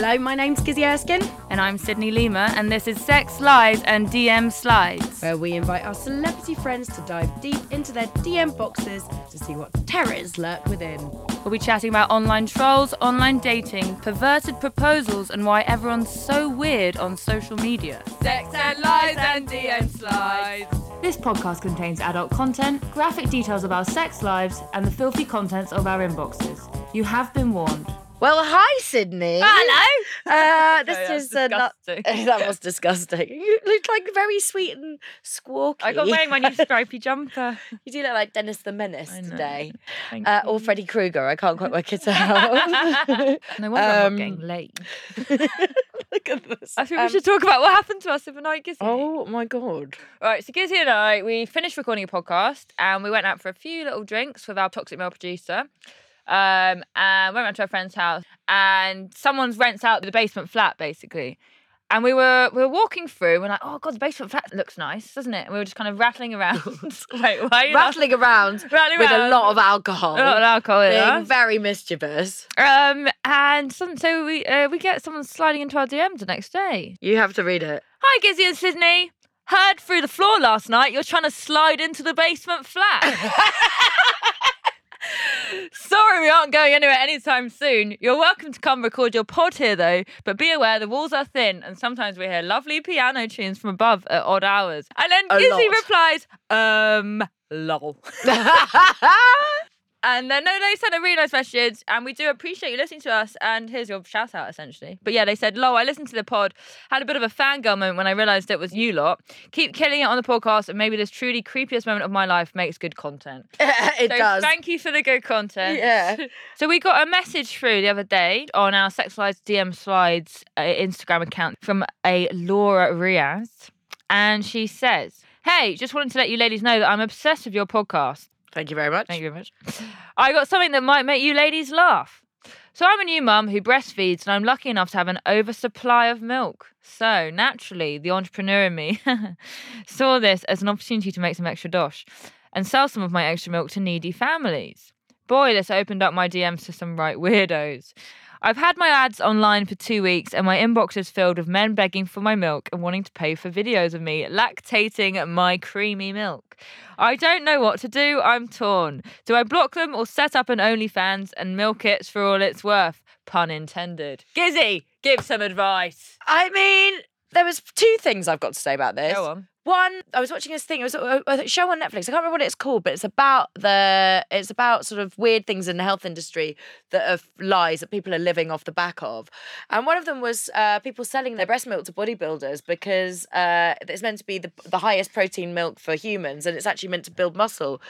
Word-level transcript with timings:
Hello, 0.00 0.16
my 0.16 0.36
name's 0.36 0.60
Gizzi 0.60 0.86
Erskine, 0.86 1.28
And 1.50 1.60
I'm 1.60 1.76
Sydney 1.76 2.12
Lima, 2.12 2.52
and 2.54 2.70
this 2.70 2.86
is 2.86 3.04
Sex, 3.04 3.40
Lies, 3.40 3.82
and 3.82 4.06
DM 4.06 4.52
Slides. 4.52 5.20
where 5.20 5.36
we 5.36 5.54
invite 5.54 5.84
our 5.84 5.92
celebrity 5.92 6.54
friends 6.54 6.86
to 6.94 7.00
dive 7.00 7.28
deep 7.40 7.58
into 7.72 7.90
their 7.90 8.06
DM 8.22 8.56
boxes 8.56 9.02
to 9.28 9.38
see 9.38 9.56
what 9.56 9.72
terrors 9.88 10.38
lurk 10.38 10.64
within. 10.66 11.00
We'll 11.42 11.50
be 11.50 11.58
chatting 11.58 11.88
about 11.88 12.12
online 12.12 12.46
trolls, 12.46 12.94
online 13.00 13.40
dating, 13.40 13.96
perverted 13.96 14.60
proposals, 14.60 15.30
and 15.30 15.44
why 15.44 15.62
everyone's 15.62 16.08
so 16.08 16.48
weird 16.48 16.96
on 16.98 17.16
social 17.16 17.56
media. 17.56 18.00
Sex 18.22 18.54
and 18.54 18.78
lies 18.78 19.16
and 19.18 19.48
DM 19.48 19.90
slides. 19.98 20.70
This 21.02 21.16
podcast 21.16 21.62
contains 21.62 21.98
adult 21.98 22.30
content, 22.30 22.88
graphic 22.92 23.30
details 23.30 23.64
of 23.64 23.72
our 23.72 23.84
sex 23.84 24.22
lives, 24.22 24.62
and 24.74 24.86
the 24.86 24.92
filthy 24.92 25.24
contents 25.24 25.72
of 25.72 25.88
our 25.88 26.08
inboxes. 26.08 26.72
You 26.94 27.02
have 27.02 27.34
been 27.34 27.52
warned. 27.52 27.92
Well, 28.20 28.42
hi, 28.44 28.80
Sydney. 28.80 29.40
Hello. 29.40 30.04
Uh, 30.26 30.82
this 30.86 30.96
Sorry, 30.96 31.06
that 31.06 31.14
was 31.14 31.24
is 31.26 31.34
uh, 31.36 31.46
not- 31.46 31.74
that 31.86 32.46
was 32.48 32.58
disgusting. 32.58 33.28
You 33.28 33.60
look 33.64 33.84
like 33.88 34.08
very 34.12 34.40
sweet 34.40 34.76
and 34.76 34.98
squawky. 35.24 35.84
I 35.84 35.92
got 35.92 36.08
wearing 36.08 36.28
my 36.28 36.40
new 36.40 36.52
stripy 36.54 36.98
jumper. 36.98 37.56
You 37.84 37.92
do 37.92 38.02
look 38.02 38.14
like 38.14 38.32
Dennis 38.32 38.56
the 38.58 38.72
Menace 38.72 39.16
today, 39.16 39.70
uh, 40.12 40.40
or. 40.46 40.58
Freddy 40.58 40.84
Krueger. 40.84 41.24
I 41.28 41.36
can't 41.36 41.56
quite 41.58 41.70
work 41.70 41.92
it 41.92 42.08
out. 42.08 43.38
No 43.60 43.70
wonder 43.70 43.86
I'm 43.88 44.06
Um, 44.06 44.12
not 44.14 44.18
getting 44.18 44.40
late. 44.40 44.80
look 45.16 46.28
at 46.28 46.42
this. 46.60 46.74
I 46.76 46.84
think 46.86 46.98
Um, 46.98 47.06
we 47.06 47.12
should 47.12 47.24
talk 47.24 47.42
about 47.44 47.60
what 47.60 47.70
happened 47.70 48.02
to 48.02 48.10
us 48.10 48.26
overnight, 48.26 48.64
Gizzi. 48.64 48.78
Oh 48.80 49.26
my 49.26 49.44
god. 49.44 49.96
Right, 50.20 50.44
so 50.44 50.52
Gizzi 50.52 50.72
and 50.76 50.90
I, 50.90 51.22
we 51.22 51.46
finished 51.46 51.76
recording 51.76 52.02
a 52.02 52.08
podcast 52.08 52.66
and 52.80 53.04
we 53.04 53.10
went 53.10 53.26
out 53.26 53.40
for 53.40 53.48
a 53.48 53.54
few 53.54 53.84
little 53.84 54.02
drinks 54.02 54.48
with 54.48 54.58
our 54.58 54.68
toxic 54.68 54.98
male 54.98 55.10
producer. 55.10 55.64
Um, 56.28 56.84
and 56.94 57.34
went 57.34 57.44
round 57.44 57.56
to 57.56 57.62
our 57.62 57.68
friend's 57.68 57.94
house 57.94 58.22
and 58.48 59.12
someone's 59.14 59.56
rents 59.56 59.82
out 59.82 60.02
the 60.02 60.10
basement 60.12 60.50
flat 60.50 60.76
basically. 60.76 61.38
And 61.90 62.04
we 62.04 62.12
were 62.12 62.50
we 62.52 62.60
were 62.60 62.68
walking 62.68 63.08
through, 63.08 63.40
we're 63.40 63.48
like, 63.48 63.60
oh 63.62 63.78
god, 63.78 63.94
the 63.94 63.98
basement 63.98 64.30
flat 64.30 64.44
looks 64.54 64.76
nice, 64.76 65.14
doesn't 65.14 65.32
it? 65.32 65.46
And 65.46 65.52
we 65.54 65.58
were 65.58 65.64
just 65.64 65.74
kind 65.74 65.88
of 65.88 65.98
rattling 65.98 66.34
around. 66.34 66.60
Wait, 67.14 67.40
why 67.40 67.48
are 67.50 67.66
you 67.66 67.74
Rattling 67.82 68.12
around 68.12 68.66
rattling 68.70 68.98
with 68.98 69.10
a 69.10 69.30
lot 69.30 69.52
of 69.52 69.56
alcohol. 69.56 70.16
a 70.16 70.20
lot 70.20 70.36
of 70.36 70.42
alcohol 70.42 70.82
being 70.82 71.00
us. 71.00 71.26
very 71.26 71.58
mischievous. 71.58 72.46
Um, 72.58 73.08
and 73.24 73.72
some, 73.72 73.96
so 73.96 74.26
we 74.26 74.44
uh, 74.44 74.68
we 74.68 74.78
get 74.78 75.02
someone 75.02 75.24
sliding 75.24 75.62
into 75.62 75.78
our 75.78 75.86
DMs 75.86 76.18
the 76.18 76.26
next 76.26 76.52
day. 76.52 76.96
You 77.00 77.16
have 77.16 77.32
to 77.34 77.42
read 77.42 77.62
it. 77.62 77.82
Hi, 78.02 78.18
Gizzi 78.20 78.46
and 78.46 78.56
Sydney. 78.56 79.12
Heard 79.46 79.80
through 79.80 80.02
the 80.02 80.08
floor 80.08 80.38
last 80.38 80.68
night 80.68 80.92
you're 80.92 81.02
trying 81.02 81.22
to 81.22 81.30
slide 81.30 81.80
into 81.80 82.02
the 82.02 82.12
basement 82.12 82.66
flat. 82.66 83.02
Sorry, 85.80 86.20
we 86.22 86.28
aren't 86.28 86.52
going 86.52 86.74
anywhere 86.74 86.96
anytime 86.98 87.48
soon. 87.48 87.96
You're 88.00 88.18
welcome 88.18 88.52
to 88.52 88.58
come 88.60 88.82
record 88.82 89.14
your 89.14 89.22
pod 89.24 89.54
here, 89.54 89.76
though, 89.76 90.02
but 90.24 90.36
be 90.36 90.50
aware 90.50 90.80
the 90.80 90.88
walls 90.88 91.12
are 91.12 91.24
thin 91.24 91.62
and 91.62 91.78
sometimes 91.78 92.18
we 92.18 92.26
hear 92.26 92.42
lovely 92.42 92.80
piano 92.80 93.28
tunes 93.28 93.58
from 93.58 93.70
above 93.70 94.04
at 94.10 94.24
odd 94.24 94.42
hours. 94.42 94.86
And 94.96 95.10
then 95.12 95.24
A 95.30 95.36
Gizzi 95.40 95.50
lot. 95.50 95.76
replies, 95.76 96.26
um, 96.50 97.28
lol. 97.50 97.96
And 100.02 100.30
then, 100.30 100.44
no, 100.44 100.58
they 100.60 100.76
sent 100.76 100.94
a 100.94 101.00
really 101.00 101.16
nice 101.16 101.32
message, 101.32 101.82
and 101.88 102.04
we 102.04 102.12
do 102.12 102.30
appreciate 102.30 102.70
you 102.70 102.76
listening 102.76 103.00
to 103.00 103.12
us. 103.12 103.36
And 103.40 103.68
here's 103.68 103.88
your 103.88 104.04
shout 104.04 104.32
out, 104.32 104.48
essentially. 104.48 104.98
But 105.02 105.12
yeah, 105.12 105.24
they 105.24 105.34
said, 105.34 105.56
Lol, 105.56 105.76
I 105.76 105.82
listened 105.82 106.08
to 106.08 106.14
the 106.14 106.22
pod, 106.22 106.54
had 106.90 107.02
a 107.02 107.04
bit 107.04 107.16
of 107.16 107.22
a 107.22 107.28
fangirl 107.28 107.76
moment 107.76 107.96
when 107.96 108.06
I 108.06 108.12
realised 108.12 108.48
it 108.50 108.60
was 108.60 108.72
you 108.72 108.92
lot. 108.92 109.20
Keep 109.50 109.74
killing 109.74 110.00
it 110.00 110.04
on 110.04 110.16
the 110.16 110.22
podcast, 110.22 110.68
and 110.68 110.78
maybe 110.78 110.96
this 110.96 111.10
truly 111.10 111.42
creepiest 111.42 111.84
moment 111.84 112.04
of 112.04 112.12
my 112.12 112.26
life 112.26 112.54
makes 112.54 112.78
good 112.78 112.94
content. 112.94 113.46
it 113.60 114.10
so 114.10 114.16
does. 114.16 114.42
thank 114.42 114.68
you 114.68 114.78
for 114.78 114.92
the 114.92 115.02
good 115.02 115.22
content. 115.22 115.78
Yeah. 115.78 116.16
So 116.56 116.66
we 116.66 116.80
got 116.80 117.06
a 117.06 117.10
message 117.10 117.56
through 117.56 117.82
the 117.82 117.88
other 117.88 118.02
day 118.02 118.46
on 118.52 118.74
our 118.74 118.90
Sex 118.90 119.16
Lies 119.16 119.40
DM 119.46 119.74
Slides 119.74 120.44
uh, 120.56 120.62
Instagram 120.62 121.22
account 121.22 121.56
from 121.60 121.84
a 122.04 122.28
Laura 122.32 122.92
Riaz. 122.92 123.70
And 124.10 124.44
she 124.44 124.66
says, 124.66 125.22
Hey, 125.44 125.76
just 125.76 125.94
wanted 125.94 126.12
to 126.12 126.18
let 126.18 126.30
you 126.30 126.36
ladies 126.36 126.62
know 126.62 126.78
that 126.80 126.88
I'm 126.88 127.00
obsessed 127.00 127.44
with 127.44 127.54
your 127.54 127.66
podcast. 127.66 128.28
Thank 128.52 128.70
you 128.70 128.76
very 128.76 128.90
much. 128.90 129.06
Thank 129.06 129.22
you 129.22 129.30
very 129.30 129.40
much. 129.40 129.52
I 130.16 130.32
got 130.32 130.48
something 130.48 130.72
that 130.72 130.82
might 130.82 131.04
make 131.04 131.22
you 131.22 131.34
ladies 131.34 131.70
laugh. 131.70 132.22
So 132.72 132.86
I'm 132.86 133.00
a 133.00 133.04
new 133.04 133.22
mum 133.22 133.48
who 133.48 133.60
breastfeeds 133.60 134.24
and 134.24 134.32
I'm 134.32 134.44
lucky 134.44 134.70
enough 134.70 134.90
to 134.92 134.98
have 134.98 135.08
an 135.08 135.18
oversupply 135.26 136.06
of 136.06 136.22
milk. 136.22 136.66
So 136.80 137.28
naturally, 137.30 137.98
the 137.98 138.12
entrepreneur 138.12 138.66
in 138.66 138.74
me 138.74 139.00
saw 139.86 140.18
this 140.18 140.44
as 140.44 140.62
an 140.62 140.68
opportunity 140.68 141.10
to 141.10 141.20
make 141.20 141.36
some 141.36 141.46
extra 141.46 141.70
dosh 141.70 142.06
and 142.52 142.66
sell 142.66 142.88
some 142.88 143.02
of 143.02 143.10
my 143.10 143.24
extra 143.24 143.52
milk 143.52 143.70
to 143.72 143.80
needy 143.80 144.12
families. 144.12 144.92
Boy, 145.26 145.52
this 145.52 145.70
opened 145.70 146.02
up 146.02 146.14
my 146.14 146.28
DMs 146.28 146.64
to 146.64 146.72
some 146.72 146.98
right 146.98 147.16
weirdos. 147.16 147.92
I've 148.40 148.56
had 148.56 148.76
my 148.76 148.88
ads 148.88 149.20
online 149.20 149.66
for 149.66 149.74
two 149.74 150.02
weeks 150.02 150.32
and 150.32 150.46
my 150.46 150.56
inbox 150.58 150.96
is 150.96 151.10
filled 151.10 151.38
with 151.38 151.48
men 151.48 151.74
begging 151.74 152.06
for 152.06 152.20
my 152.20 152.36
milk 152.36 152.68
and 152.72 152.82
wanting 152.82 153.02
to 153.02 153.12
pay 153.12 153.34
for 153.34 153.50
videos 153.50 153.94
of 153.94 154.00
me 154.00 154.26
lactating 154.30 155.28
my 155.28 155.58
creamy 155.58 156.12
milk. 156.12 156.56
I 156.98 157.16
don't 157.16 157.44
know 157.44 157.60
what 157.60 157.80
to 157.80 157.88
do. 157.88 158.20
I'm 158.20 158.46
torn. 158.46 159.02
Do 159.24 159.34
I 159.34 159.42
block 159.42 159.74
them 159.74 159.94
or 159.94 160.06
set 160.06 160.36
up 160.36 160.48
an 160.48 160.58
OnlyFans 160.58 161.32
and 161.36 161.56
milk 161.56 161.84
it 161.84 162.06
for 162.06 162.22
all 162.22 162.40
it's 162.40 162.62
worth? 162.62 163.02
Pun 163.26 163.50
intended. 163.50 164.24
Gizzi, 164.36 164.84
give 165.02 165.20
some 165.20 165.42
advice. 165.42 166.16
I 166.26 166.50
mean, 166.50 167.00
there 167.32 167.44
was 167.44 167.60
two 167.74 167.96
things 168.00 168.28
I've 168.28 168.40
got 168.40 168.54
to 168.54 168.58
say 168.58 168.74
about 168.74 168.94
this. 168.94 169.14
Go 169.14 169.26
on. 169.26 169.48
One, 169.68 170.00
I 170.14 170.20
was 170.20 170.30
watching 170.30 170.52
this 170.52 170.64
thing. 170.64 170.80
It 170.80 170.84
was 170.84 170.94
a, 170.94 171.22
a 171.26 171.46
show 171.46 171.70
on 171.70 171.78
Netflix. 171.78 172.08
I 172.08 172.12
can't 172.12 172.24
remember 172.24 172.30
what 172.30 172.40
it's 172.40 172.54
called, 172.54 172.84
but 172.84 172.94
it's 172.94 173.04
about 173.04 173.50
the. 173.52 174.24
It's 174.30 174.48
about 174.48 174.86
sort 174.86 174.98
of 174.98 175.18
weird 175.18 175.46
things 175.46 175.68
in 175.68 175.76
the 175.76 175.82
health 175.82 176.06
industry 176.06 176.56
that 176.88 177.06
are 177.06 177.22
lies 177.38 177.80
that 177.80 177.90
people 177.90 178.14
are 178.14 178.18
living 178.18 178.50
off 178.50 178.64
the 178.64 178.72
back 178.72 179.02
of. 179.02 179.28
And 179.68 179.84
one 179.84 179.98
of 179.98 180.06
them 180.06 180.22
was 180.22 180.48
uh, 180.54 180.78
people 180.78 181.04
selling 181.04 181.36
their 181.36 181.44
breast 181.44 181.66
milk 181.66 181.84
to 181.84 181.92
bodybuilders 181.92 182.64
because 182.66 183.26
uh, 183.26 183.74
it's 183.82 184.00
meant 184.00 184.16
to 184.16 184.24
be 184.24 184.38
the, 184.38 184.50
the 184.64 184.78
highest 184.78 185.12
protein 185.12 185.52
milk 185.52 185.78
for 185.78 185.94
humans, 185.96 186.46
and 186.46 186.56
it's 186.56 186.64
actually 186.64 186.88
meant 186.88 187.04
to 187.04 187.10
build 187.10 187.36
muscle. 187.36 187.82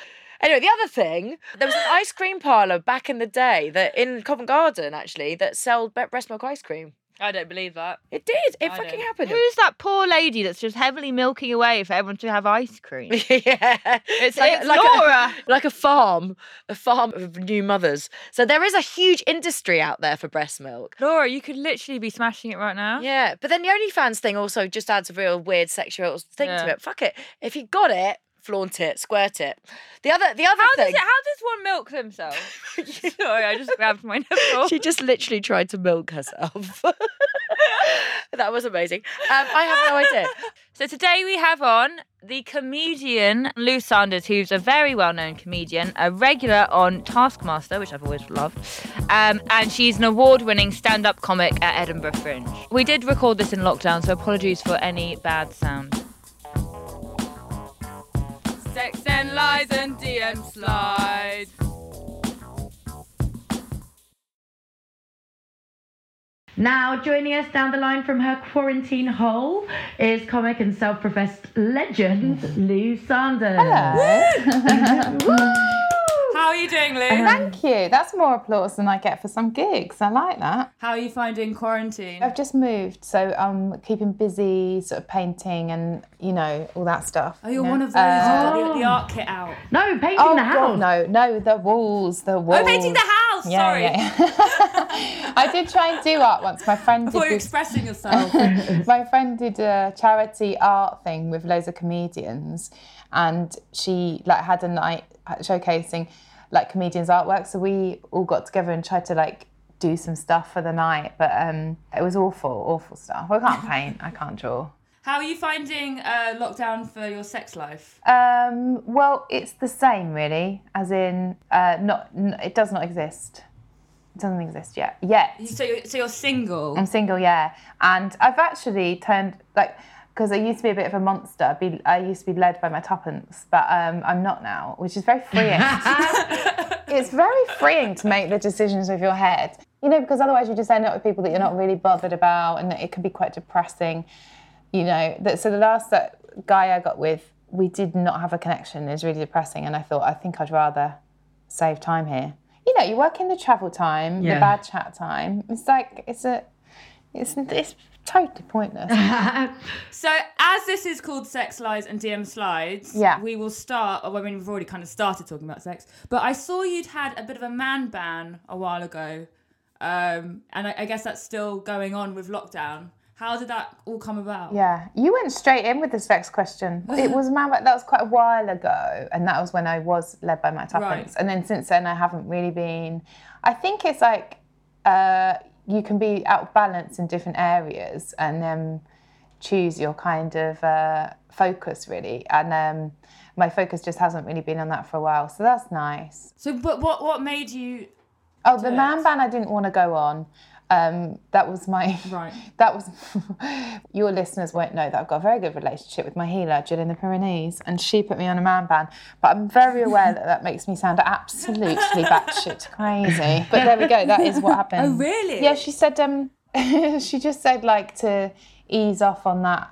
Anyway, 0.43 0.59
the 0.59 0.71
other 0.81 0.89
thing, 0.89 1.37
there 1.59 1.69
was 1.69 1.77
an 1.77 1.83
ice 1.91 2.11
cream 2.11 2.41
parlor 2.41 2.81
back 2.81 3.09
in 3.09 3.19
the 3.19 3.27
day 3.27 3.71
that 3.71 3.97
in 3.97 4.23
Covent 4.23 4.49
Garden 4.49 4.95
actually 4.95 5.37
that 5.37 5.57
sold 5.57 5.95
breast 5.95 6.29
milk 6.29 6.43
ice 6.43 6.61
cream. 6.61 6.95
I 7.21 7.33
don't 7.33 7.49
believe 7.49 7.75
that. 7.75 7.99
It 8.11 8.25
did. 8.25 8.37
It 8.61 8.71
I 8.71 8.77
fucking 8.77 8.91
don't. 8.93 9.01
happened. 9.01 9.31
Who's 9.31 9.55
that 9.57 9.79
poor 9.79 10.07
lady 10.07 10.43
that's 10.43 10.61
just 10.61 10.77
heavily 10.77 11.11
milking 11.13 11.53
away 11.53 11.83
for 11.85 11.93
everyone 11.95 12.17
to 12.19 12.31
have 12.31 12.47
ice 12.47 12.79
cream? 12.81 13.11
yeah, 13.29 13.99
It's 14.07 14.37
like, 14.37 14.65
like 14.65 14.81
Laura. 14.83 15.11
A, 15.13 15.35
like 15.51 15.65
a 15.65 15.71
farm, 15.71 16.37
a 16.69 16.75
farm 16.75 17.13
of 17.15 17.37
new 17.37 17.63
mothers. 17.63 18.09
So 18.31 18.45
there 18.47 18.63
is 18.63 18.75
a 18.75 18.81
huge 18.81 19.23
industry 19.27 19.81
out 19.81 20.01
there 20.01 20.17
for 20.17 20.29
breast 20.29 20.61
milk. 20.61 20.97
Laura, 21.01 21.29
you 21.29 21.41
could 21.41 21.57
literally 21.57 21.99
be 21.99 22.11
smashing 22.11 22.53
it 22.53 22.59
right 22.59 22.77
now. 22.77 23.01
Yeah, 23.01 23.35
but 23.41 23.49
then 23.51 23.63
the 23.63 23.69
OnlyFans 23.69 24.19
thing 24.19 24.37
also 24.37 24.67
just 24.69 24.89
adds 24.89 25.11
a 25.11 25.13
real 25.13 25.41
weird 25.41 25.71
sexual 25.71 26.19
thing 26.19 26.49
Yeah. 26.49 26.65
to 26.65 26.71
it. 26.73 26.81
Fuck 26.81 27.03
it. 27.03 27.15
If 27.41 27.57
you 27.57 27.67
got 27.67 27.91
it, 27.91 28.19
flaunt 28.49 28.81
it, 28.81 28.99
squirt 28.99 29.41
it. 29.43 29.59
The 30.03 30.11
other, 30.11 30.33
the 30.35 30.47
other 30.47 30.63
How 30.63 30.69
does 30.77 30.87
thing. 30.87 30.95
it? 30.95 31.01
How 31.01 31.21
does 31.29 31.41
one 31.43 31.63
milk 31.65 31.91
themselves? 31.91 33.15
Sorry, 33.21 33.45
I 33.45 33.59
just 33.59 33.71
grabbed 33.77 34.03
my 34.03 34.19
nipple. 34.19 34.69
She 34.69 34.79
just 34.79 35.03
literally 35.03 35.43
tried 35.43 35.69
to 35.71 35.79
milk 35.79 36.11
herself. 36.13 36.83
that 38.33 38.51
was 38.51 38.65
amazing. 38.65 39.01
Um, 39.31 39.47
I 39.55 39.65
have 39.65 39.91
no 39.91 39.97
idea. 39.97 40.29
So 40.73 40.87
today 40.87 41.23
we 41.27 41.37
have 41.37 41.61
on 41.61 41.91
the 42.23 42.43
comedian 42.45 43.51
Lou 43.57 43.81
Sanders, 43.81 44.25
who's 44.25 44.51
a 44.51 44.59
very 44.59 44.95
well-known 44.95 45.35
comedian, 45.35 45.93
a 45.97 46.11
regular 46.11 46.67
on 46.71 47.03
Taskmaster, 47.03 47.79
which 47.79 47.93
I've 47.93 48.03
always 48.03 48.29
loved, 48.31 48.59
um, 49.11 49.43
and 49.51 49.71
she's 49.71 49.99
an 49.99 50.05
award-winning 50.05 50.71
stand-up 50.73 51.21
comic 51.21 51.53
at 51.63 51.83
Edinburgh 51.83 52.13
Fringe. 52.15 52.49
We 52.71 52.83
did 52.85 53.05
record 53.05 53.37
this 53.39 53.53
in 53.53 53.61
lockdown, 53.61 54.05
so 54.07 54.13
apologies 54.15 54.63
for 54.63 54.77
any 54.77 55.17
bad 55.17 55.53
sound. 55.53 55.98
Sex 58.79 59.03
and 59.07 59.35
lies 59.35 59.67
and 59.73 59.99
DM 59.99 60.53
slides. 60.53 61.51
Now, 66.57 67.03
joining 67.03 67.35
us 67.35 67.53
down 67.53 67.73
the 67.73 67.77
line 67.79 68.05
from 68.05 68.21
her 68.21 68.41
quarantine 68.53 69.09
hole 69.09 69.67
is 69.99 70.25
comic 70.29 70.61
and 70.61 70.73
self 70.73 71.01
professed 71.01 71.47
legend 71.57 72.41
Lou 72.57 72.97
Sanders. 72.99 73.59
How 76.49 76.55
are 76.55 76.57
you 76.63 76.71
doing, 76.71 76.95
Lou? 76.95 77.01
Thank 77.01 77.63
you. 77.63 77.91
That's 77.91 78.15
more 78.17 78.37
applause 78.37 78.77
than 78.77 78.89
I 78.89 78.97
get 78.97 79.21
for 79.21 79.29
some 79.29 79.51
gigs. 79.51 80.01
I 80.01 80.09
like 80.09 80.39
that. 80.39 80.73
How 80.79 80.93
are 80.93 80.99
you 80.99 81.11
finding 81.11 81.53
quarantine? 81.55 82.23
I've 82.23 82.35
just 82.35 82.55
moved, 82.55 83.05
so 83.05 83.35
I'm 83.39 83.79
keeping 83.83 84.15
busy, 84.15 84.81
sort 84.81 85.03
of 85.03 85.09
painting 85.09 85.71
and 85.73 86.03
you 86.19 86.33
know 86.33 86.67
all 86.75 86.87
that 86.87 87.07
stuff. 87.07 87.39
Oh, 87.45 87.49
you're 87.51 87.65
you 87.65 87.71
one 87.71 87.83
of 87.83 87.89
those 87.93 87.97
Uh, 87.97 88.53
who's 88.53 88.63
got 88.63 88.73
the, 88.73 88.79
the 88.81 88.85
art 88.87 89.09
kit 89.11 89.29
out. 89.29 89.55
No, 89.71 89.99
painting 89.99 90.17
Oh 90.19 90.31
the 90.31 90.37
God, 90.41 90.47
house. 90.47 90.79
no, 90.79 91.07
no, 91.07 91.39
the 91.39 91.57
walls, 91.57 92.23
the 92.23 92.41
walls. 92.41 92.63
Oh, 92.63 92.67
painting 92.67 92.95
the 92.95 92.99
house. 93.01 93.47
Yeah, 93.47 93.59
Sorry. 93.59 93.83
yeah. 93.83 95.35
I 95.37 95.51
did 95.53 95.69
try 95.69 95.89
and 95.97 96.03
do 96.03 96.19
art 96.19 96.43
once. 96.43 96.67
My 96.67 96.77
friend 96.77 97.09
I 97.09 97.13
did 97.13 97.15
you 97.15 97.21
were 97.21 97.29
this. 97.29 97.45
expressing 97.45 97.85
yourself. 97.85 98.33
my 98.87 99.05
friend 99.05 99.39
did 99.39 99.59
a 99.61 99.93
charity 100.01 100.57
art 100.59 101.05
thing 101.05 101.29
with 101.29 101.45
loads 101.45 101.69
of 101.69 101.75
comedians 101.75 102.71
and 103.13 103.55
she 103.75 104.23
like 104.25 104.43
had 104.45 104.65
a 104.65 104.69
night 104.69 105.05
showcasing 105.43 106.09
like 106.51 106.71
comedians 106.71 107.09
artwork 107.09 107.47
so 107.47 107.59
we 107.59 108.01
all 108.11 108.25
got 108.25 108.47
together 108.47 108.73
and 108.73 108.85
tried 108.85 109.05
to 109.07 109.15
like 109.15 109.47
do 109.79 109.97
some 109.97 110.17
stuff 110.17 110.53
for 110.53 110.63
the 110.63 110.73
night. 110.73 111.15
But 111.19 111.31
um, 111.35 111.77
it 111.97 112.03
was 112.03 112.17
awful, 112.17 112.51
awful 112.51 112.97
stuff. 112.97 113.31
I 113.31 113.39
can't 113.39 113.69
paint. 113.69 113.97
I 114.01 114.11
can't 114.11 114.37
draw. 114.37 114.71
How 115.03 115.17
are 115.17 115.23
you 115.23 115.37
finding 115.37 116.01
uh, 116.01 116.35
lockdown 116.39 116.89
for 116.89 117.09
your 117.09 117.25
sex 117.25 117.57
life? 117.57 117.99
Um, 118.07 118.83
well, 118.85 119.27
it's 119.31 119.53
the 119.53 119.69
same, 119.69 120.13
really. 120.13 120.63
As 120.75 120.91
in, 120.91 121.37
uh, 121.51 121.79
not 121.81 122.11
n- 122.15 122.37
it 122.43 122.55
does 122.55 122.73
not 122.73 122.83
exist. 122.83 123.43
It 124.15 124.21
doesn't 124.21 124.41
exist 124.41 124.77
yet. 124.77 124.99
Yet. 125.01 125.41
So, 125.47 125.65
you're, 125.65 125.85
so 125.85 125.99
you're 125.99 126.09
single. 126.09 126.77
I'm 126.77 126.87
single, 126.87 127.19
yeah. 127.19 127.55
And 127.81 128.15
I've 128.21 128.39
actually 128.39 128.97
turned 128.97 129.35
like 129.57 129.79
because 130.19 130.33
I 130.33 130.37
used 130.37 130.59
to 130.59 130.63
be 130.65 130.71
a 130.71 130.75
bit 130.75 130.87
of 130.87 130.95
a 130.95 130.99
monster. 130.99 131.57
Be, 131.61 131.81
I 131.87 131.99
used 131.99 132.27
to 132.27 132.33
be 132.33 132.41
led 132.41 132.61
by 132.61 132.69
my 132.69 132.81
tuppence, 132.81 133.47
but 133.53 133.65
um, 133.71 134.03
I'm 134.05 134.21
not 134.21 134.43
now, 134.43 134.75
which 134.79 134.97
is 134.97 135.05
very 135.05 135.21
freeing. 135.21 135.61
it's 136.89 137.11
very 137.11 137.45
freeing 137.61 137.95
to 137.95 138.09
make 138.09 138.29
the 138.29 138.37
decisions 138.37 138.89
with 138.89 139.01
your 139.01 139.15
head, 139.15 139.57
you 139.81 139.89
know, 139.89 140.01
because 140.01 140.21
otherwise 140.21 140.49
you 140.49 140.57
just 140.57 140.73
end 140.73 140.85
up 140.85 140.93
with 140.93 141.05
people 141.05 141.23
that 141.23 141.31
you're 141.31 141.39
not 141.39 141.57
really 141.57 141.77
bothered 141.77 142.13
about, 142.13 142.57
and 142.57 142.73
it 142.73 142.91
can 142.91 143.01
be 143.05 143.11
quite 143.11 143.33
depressing. 143.33 144.05
You 144.73 144.83
know, 144.83 145.17
that, 145.21 145.39
so 145.39 145.53
the 145.53 145.57
last 145.59 145.91
that 145.91 146.19
guy 146.47 146.75
I 146.75 146.81
got 146.81 146.99
with, 146.99 147.23
we 147.53 147.69
did 147.69 147.95
not 147.95 148.21
have 148.21 148.33
a 148.33 148.39
connection. 148.39 148.89
It 148.89 148.91
was 148.91 149.05
really 149.05 149.21
depressing, 149.21 149.67
and 149.67 149.77
I 149.77 149.83
thought 149.83 150.03
I 150.03 150.15
think 150.15 150.41
I'd 150.41 150.51
rather 150.51 150.97
save 151.47 151.79
time 151.79 152.07
here. 152.07 152.35
You 152.67 152.75
know, 152.77 152.83
you 152.83 152.97
work 152.97 153.21
in 153.21 153.29
the 153.29 153.37
travel 153.37 153.71
time, 153.71 154.25
Yeah. 154.25 154.35
the 154.35 154.41
bad 154.41 154.65
chat 154.65 154.95
time. 154.95 155.45
It's 155.49 155.69
like 155.69 156.03
it's 156.09 156.25
a, 156.25 156.43
it's 157.15 157.37
it's 157.37 157.77
totally 158.09 158.45
pointless. 158.49 158.91
So, 159.91 160.09
as 160.39 160.65
this 160.67 160.87
is 160.87 161.01
called 161.01 161.27
Sex 161.27 161.59
Lies 161.59 161.87
and 161.87 161.99
DM 162.01 162.25
Slides, 162.25 162.95
Yeah. 162.95 163.21
we 163.21 163.35
will 163.37 163.51
start. 163.51 164.05
Or 164.05 164.17
I 164.17 164.23
mean, 164.23 164.35
we've 164.39 164.49
already 164.49 164.65
kind 164.65 164.83
of 164.83 164.89
started 164.89 165.27
talking 165.27 165.49
about 165.49 165.61
sex, 165.63 165.87
but 166.09 166.23
I 166.23 166.33
saw 166.33 166.63
you'd 166.63 166.87
had 166.87 167.19
a 167.19 167.25
bit 167.25 167.37
of 167.37 167.43
a 167.43 167.51
man 167.51 167.89
ban 167.89 168.39
a 168.49 168.57
while 168.57 168.83
ago, 168.85 169.27
um, 169.81 170.43
and 170.53 170.69
I, 170.69 170.75
I 170.79 170.85
guess 170.85 171.03
that's 171.05 171.23
still 171.23 171.59
going 171.59 171.95
on 171.95 172.15
with 172.15 172.29
lockdown. 172.29 172.91
How 173.15 173.37
did 173.37 173.49
that 173.49 173.77
all 173.85 173.99
come 173.99 174.19
about? 174.19 174.55
Yeah, 174.55 174.87
you 174.95 175.13
went 175.13 175.33
straight 175.33 175.65
in 175.65 175.81
with 175.81 175.91
this 175.91 176.05
sex 176.05 176.31
question. 176.31 176.85
It 176.91 177.11
was 177.11 177.29
man, 177.31 177.51
that 177.51 177.65
was 177.65 177.83
quite 177.83 178.03
a 178.03 178.11
while 178.19 178.49
ago, 178.49 179.09
and 179.13 179.27
that 179.27 179.41
was 179.41 179.53
when 179.53 179.67
I 179.67 179.81
was 179.81 180.17
led 180.23 180.41
by 180.43 180.53
my 180.53 180.67
tuppence. 180.67 181.15
Right. 181.15 181.17
And 181.19 181.29
then 181.29 181.45
since 181.45 181.69
then, 181.69 181.87
I 181.87 181.95
haven't 181.95 182.29
really 182.29 182.53
been. 182.53 183.03
I 183.43 183.53
think 183.55 183.85
it's 183.85 184.01
like 184.01 184.37
uh, 184.85 185.35
you 185.69 185.83
can 185.83 185.99
be 185.99 186.27
out 186.27 186.43
of 186.43 186.55
balance 186.55 186.99
in 186.99 187.07
different 187.07 187.39
areas, 187.39 188.15
and 188.19 188.43
then 188.43 188.81
choose 189.39 189.79
your 189.79 189.95
kind 189.95 190.35
of 190.35 190.65
uh, 190.65 191.11
focus 191.31 191.87
really. 191.89 192.27
And 192.31 192.53
um, 192.53 192.93
my 193.37 193.49
focus 193.51 193.83
just 193.83 193.99
hasn't 193.99 194.27
really 194.27 194.41
been 194.41 194.59
on 194.59 194.69
that 194.71 194.87
for 194.91 194.97
a 194.97 195.01
while, 195.01 195.29
so 195.29 195.43
that's 195.45 195.71
nice. 195.71 196.33
So, 196.37 196.55
but 196.55 196.81
what 196.81 197.03
what 197.03 197.23
made 197.23 197.51
you? 197.51 197.89
Oh, 198.45 198.61
the 198.61 198.71
man 198.71 199.03
ban 199.03 199.21
I 199.21 199.29
didn't 199.29 199.51
want 199.51 199.67
to 199.67 199.71
go 199.71 199.95
on. 199.95 200.27
Um, 200.71 201.19
that 201.31 201.49
was 201.49 201.67
my 201.67 201.99
Right. 202.11 202.33
That 202.59 202.75
was 202.75 202.91
your 203.93 204.13
listeners 204.13 204.53
won't 204.53 204.75
know 204.75 204.91
that 204.91 205.01
I've 205.01 205.09
got 205.09 205.17
a 205.17 205.21
very 205.21 205.41
good 205.41 205.55
relationship 205.55 206.05
with 206.05 206.15
my 206.15 206.27
healer, 206.27 206.63
Jill 206.67 206.79
in 206.79 206.89
the 206.89 206.95
Pyrenees, 206.95 207.63
and 207.65 207.81
she 207.81 208.03
put 208.03 208.19
me 208.19 208.27
on 208.27 208.37
a 208.37 208.43
man 208.43 208.67
ban. 208.67 208.89
But 209.23 209.37
I'm 209.37 209.49
very 209.49 209.83
aware 209.83 210.13
that 210.13 210.27
that 210.27 210.45
makes 210.45 210.69
me 210.69 210.77
sound 210.77 211.01
absolutely 211.05 211.77
batshit 212.05 212.71
crazy. 212.73 213.47
But 213.51 213.65
there 213.65 213.79
we 213.79 213.87
go. 213.87 214.05
That 214.05 214.21
is 214.21 214.41
what 214.41 214.57
happened. 214.57 214.83
Oh, 214.87 214.97
really? 214.97 215.43
Yeah. 215.43 215.55
She 215.55 215.71
said. 215.71 215.99
Um, 216.01 216.31
she 217.01 217.19
just 217.19 217.43
said 217.43 217.63
like 217.63 217.95
to 217.97 218.33
ease 218.69 219.03
off 219.03 219.27
on 219.27 219.43
that. 219.43 219.71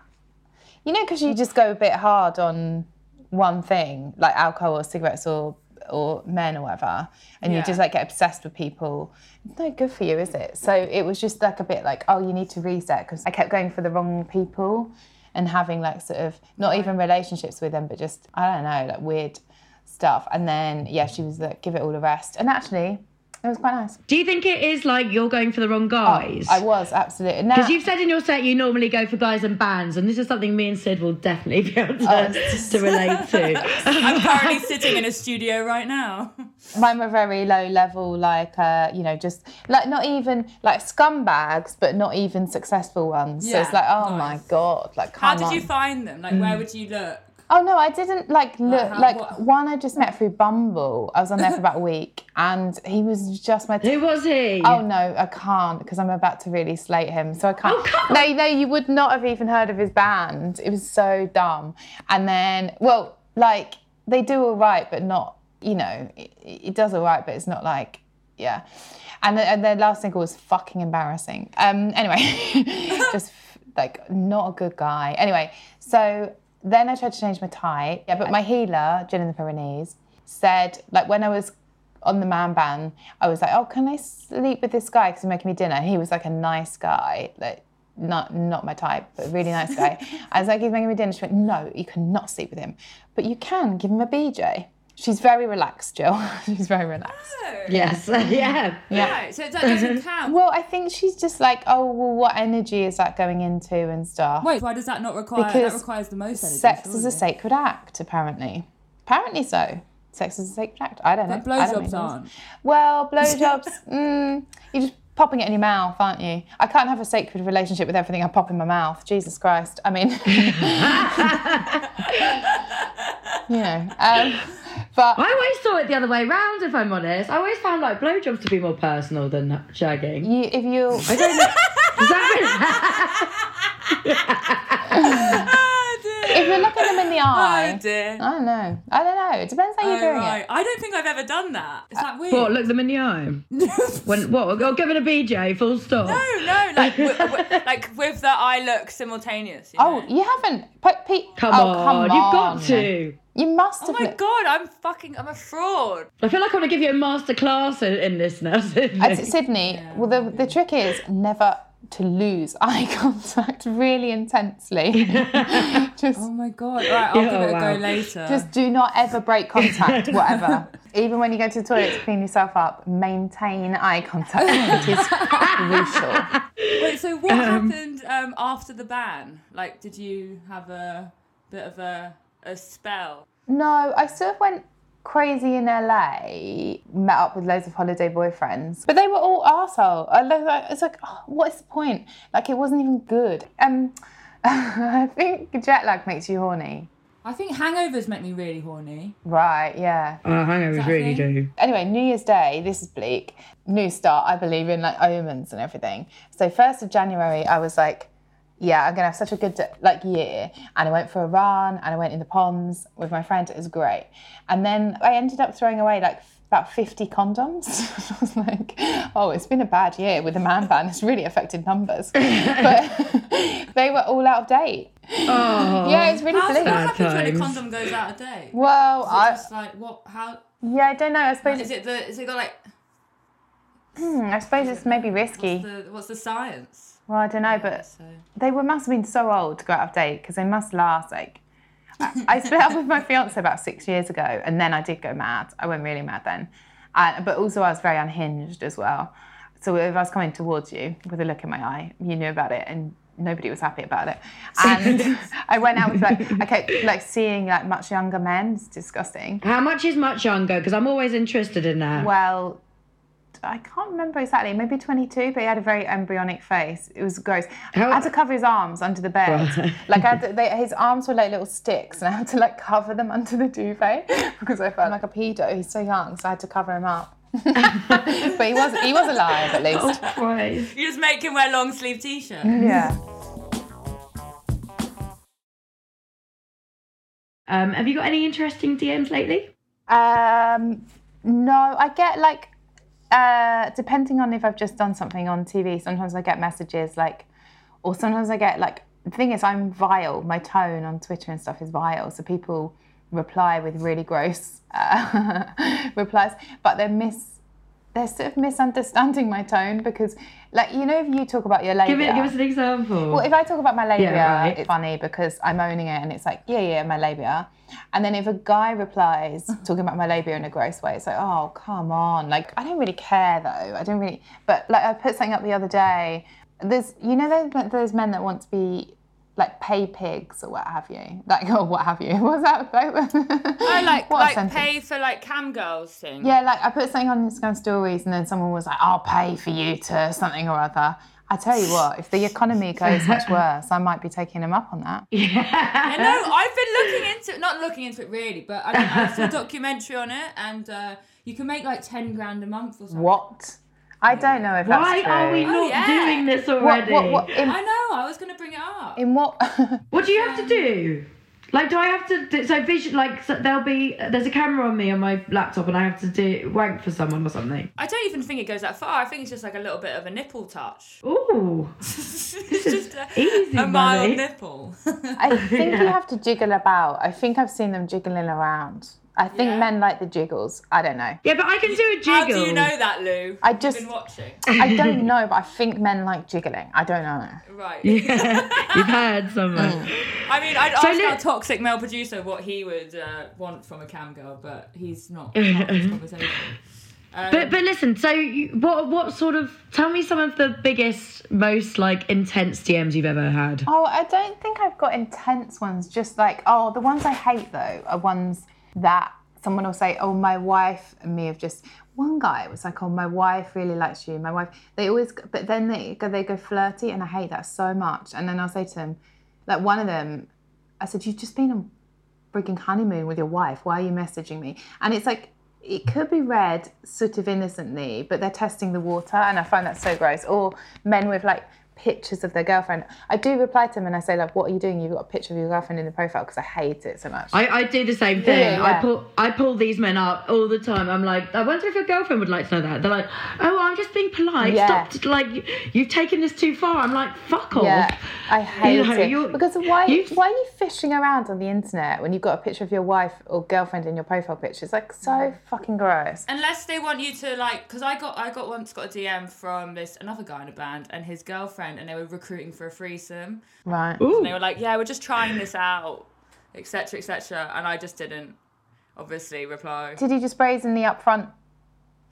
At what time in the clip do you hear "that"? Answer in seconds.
99.43-99.61, 102.97-103.17, 104.87-105.03, 105.73-105.79, 132.09-133.47, 141.53-141.85, 141.99-142.19, 226.67-226.97, 261.79-262.05, 328.11-328.23, 332.43-332.71, 344.83-345.09, 368.63-368.77, 382.79-383.03, 408.77-409.13, 417.31-417.47, 429.67-429.77, 442.63-442.83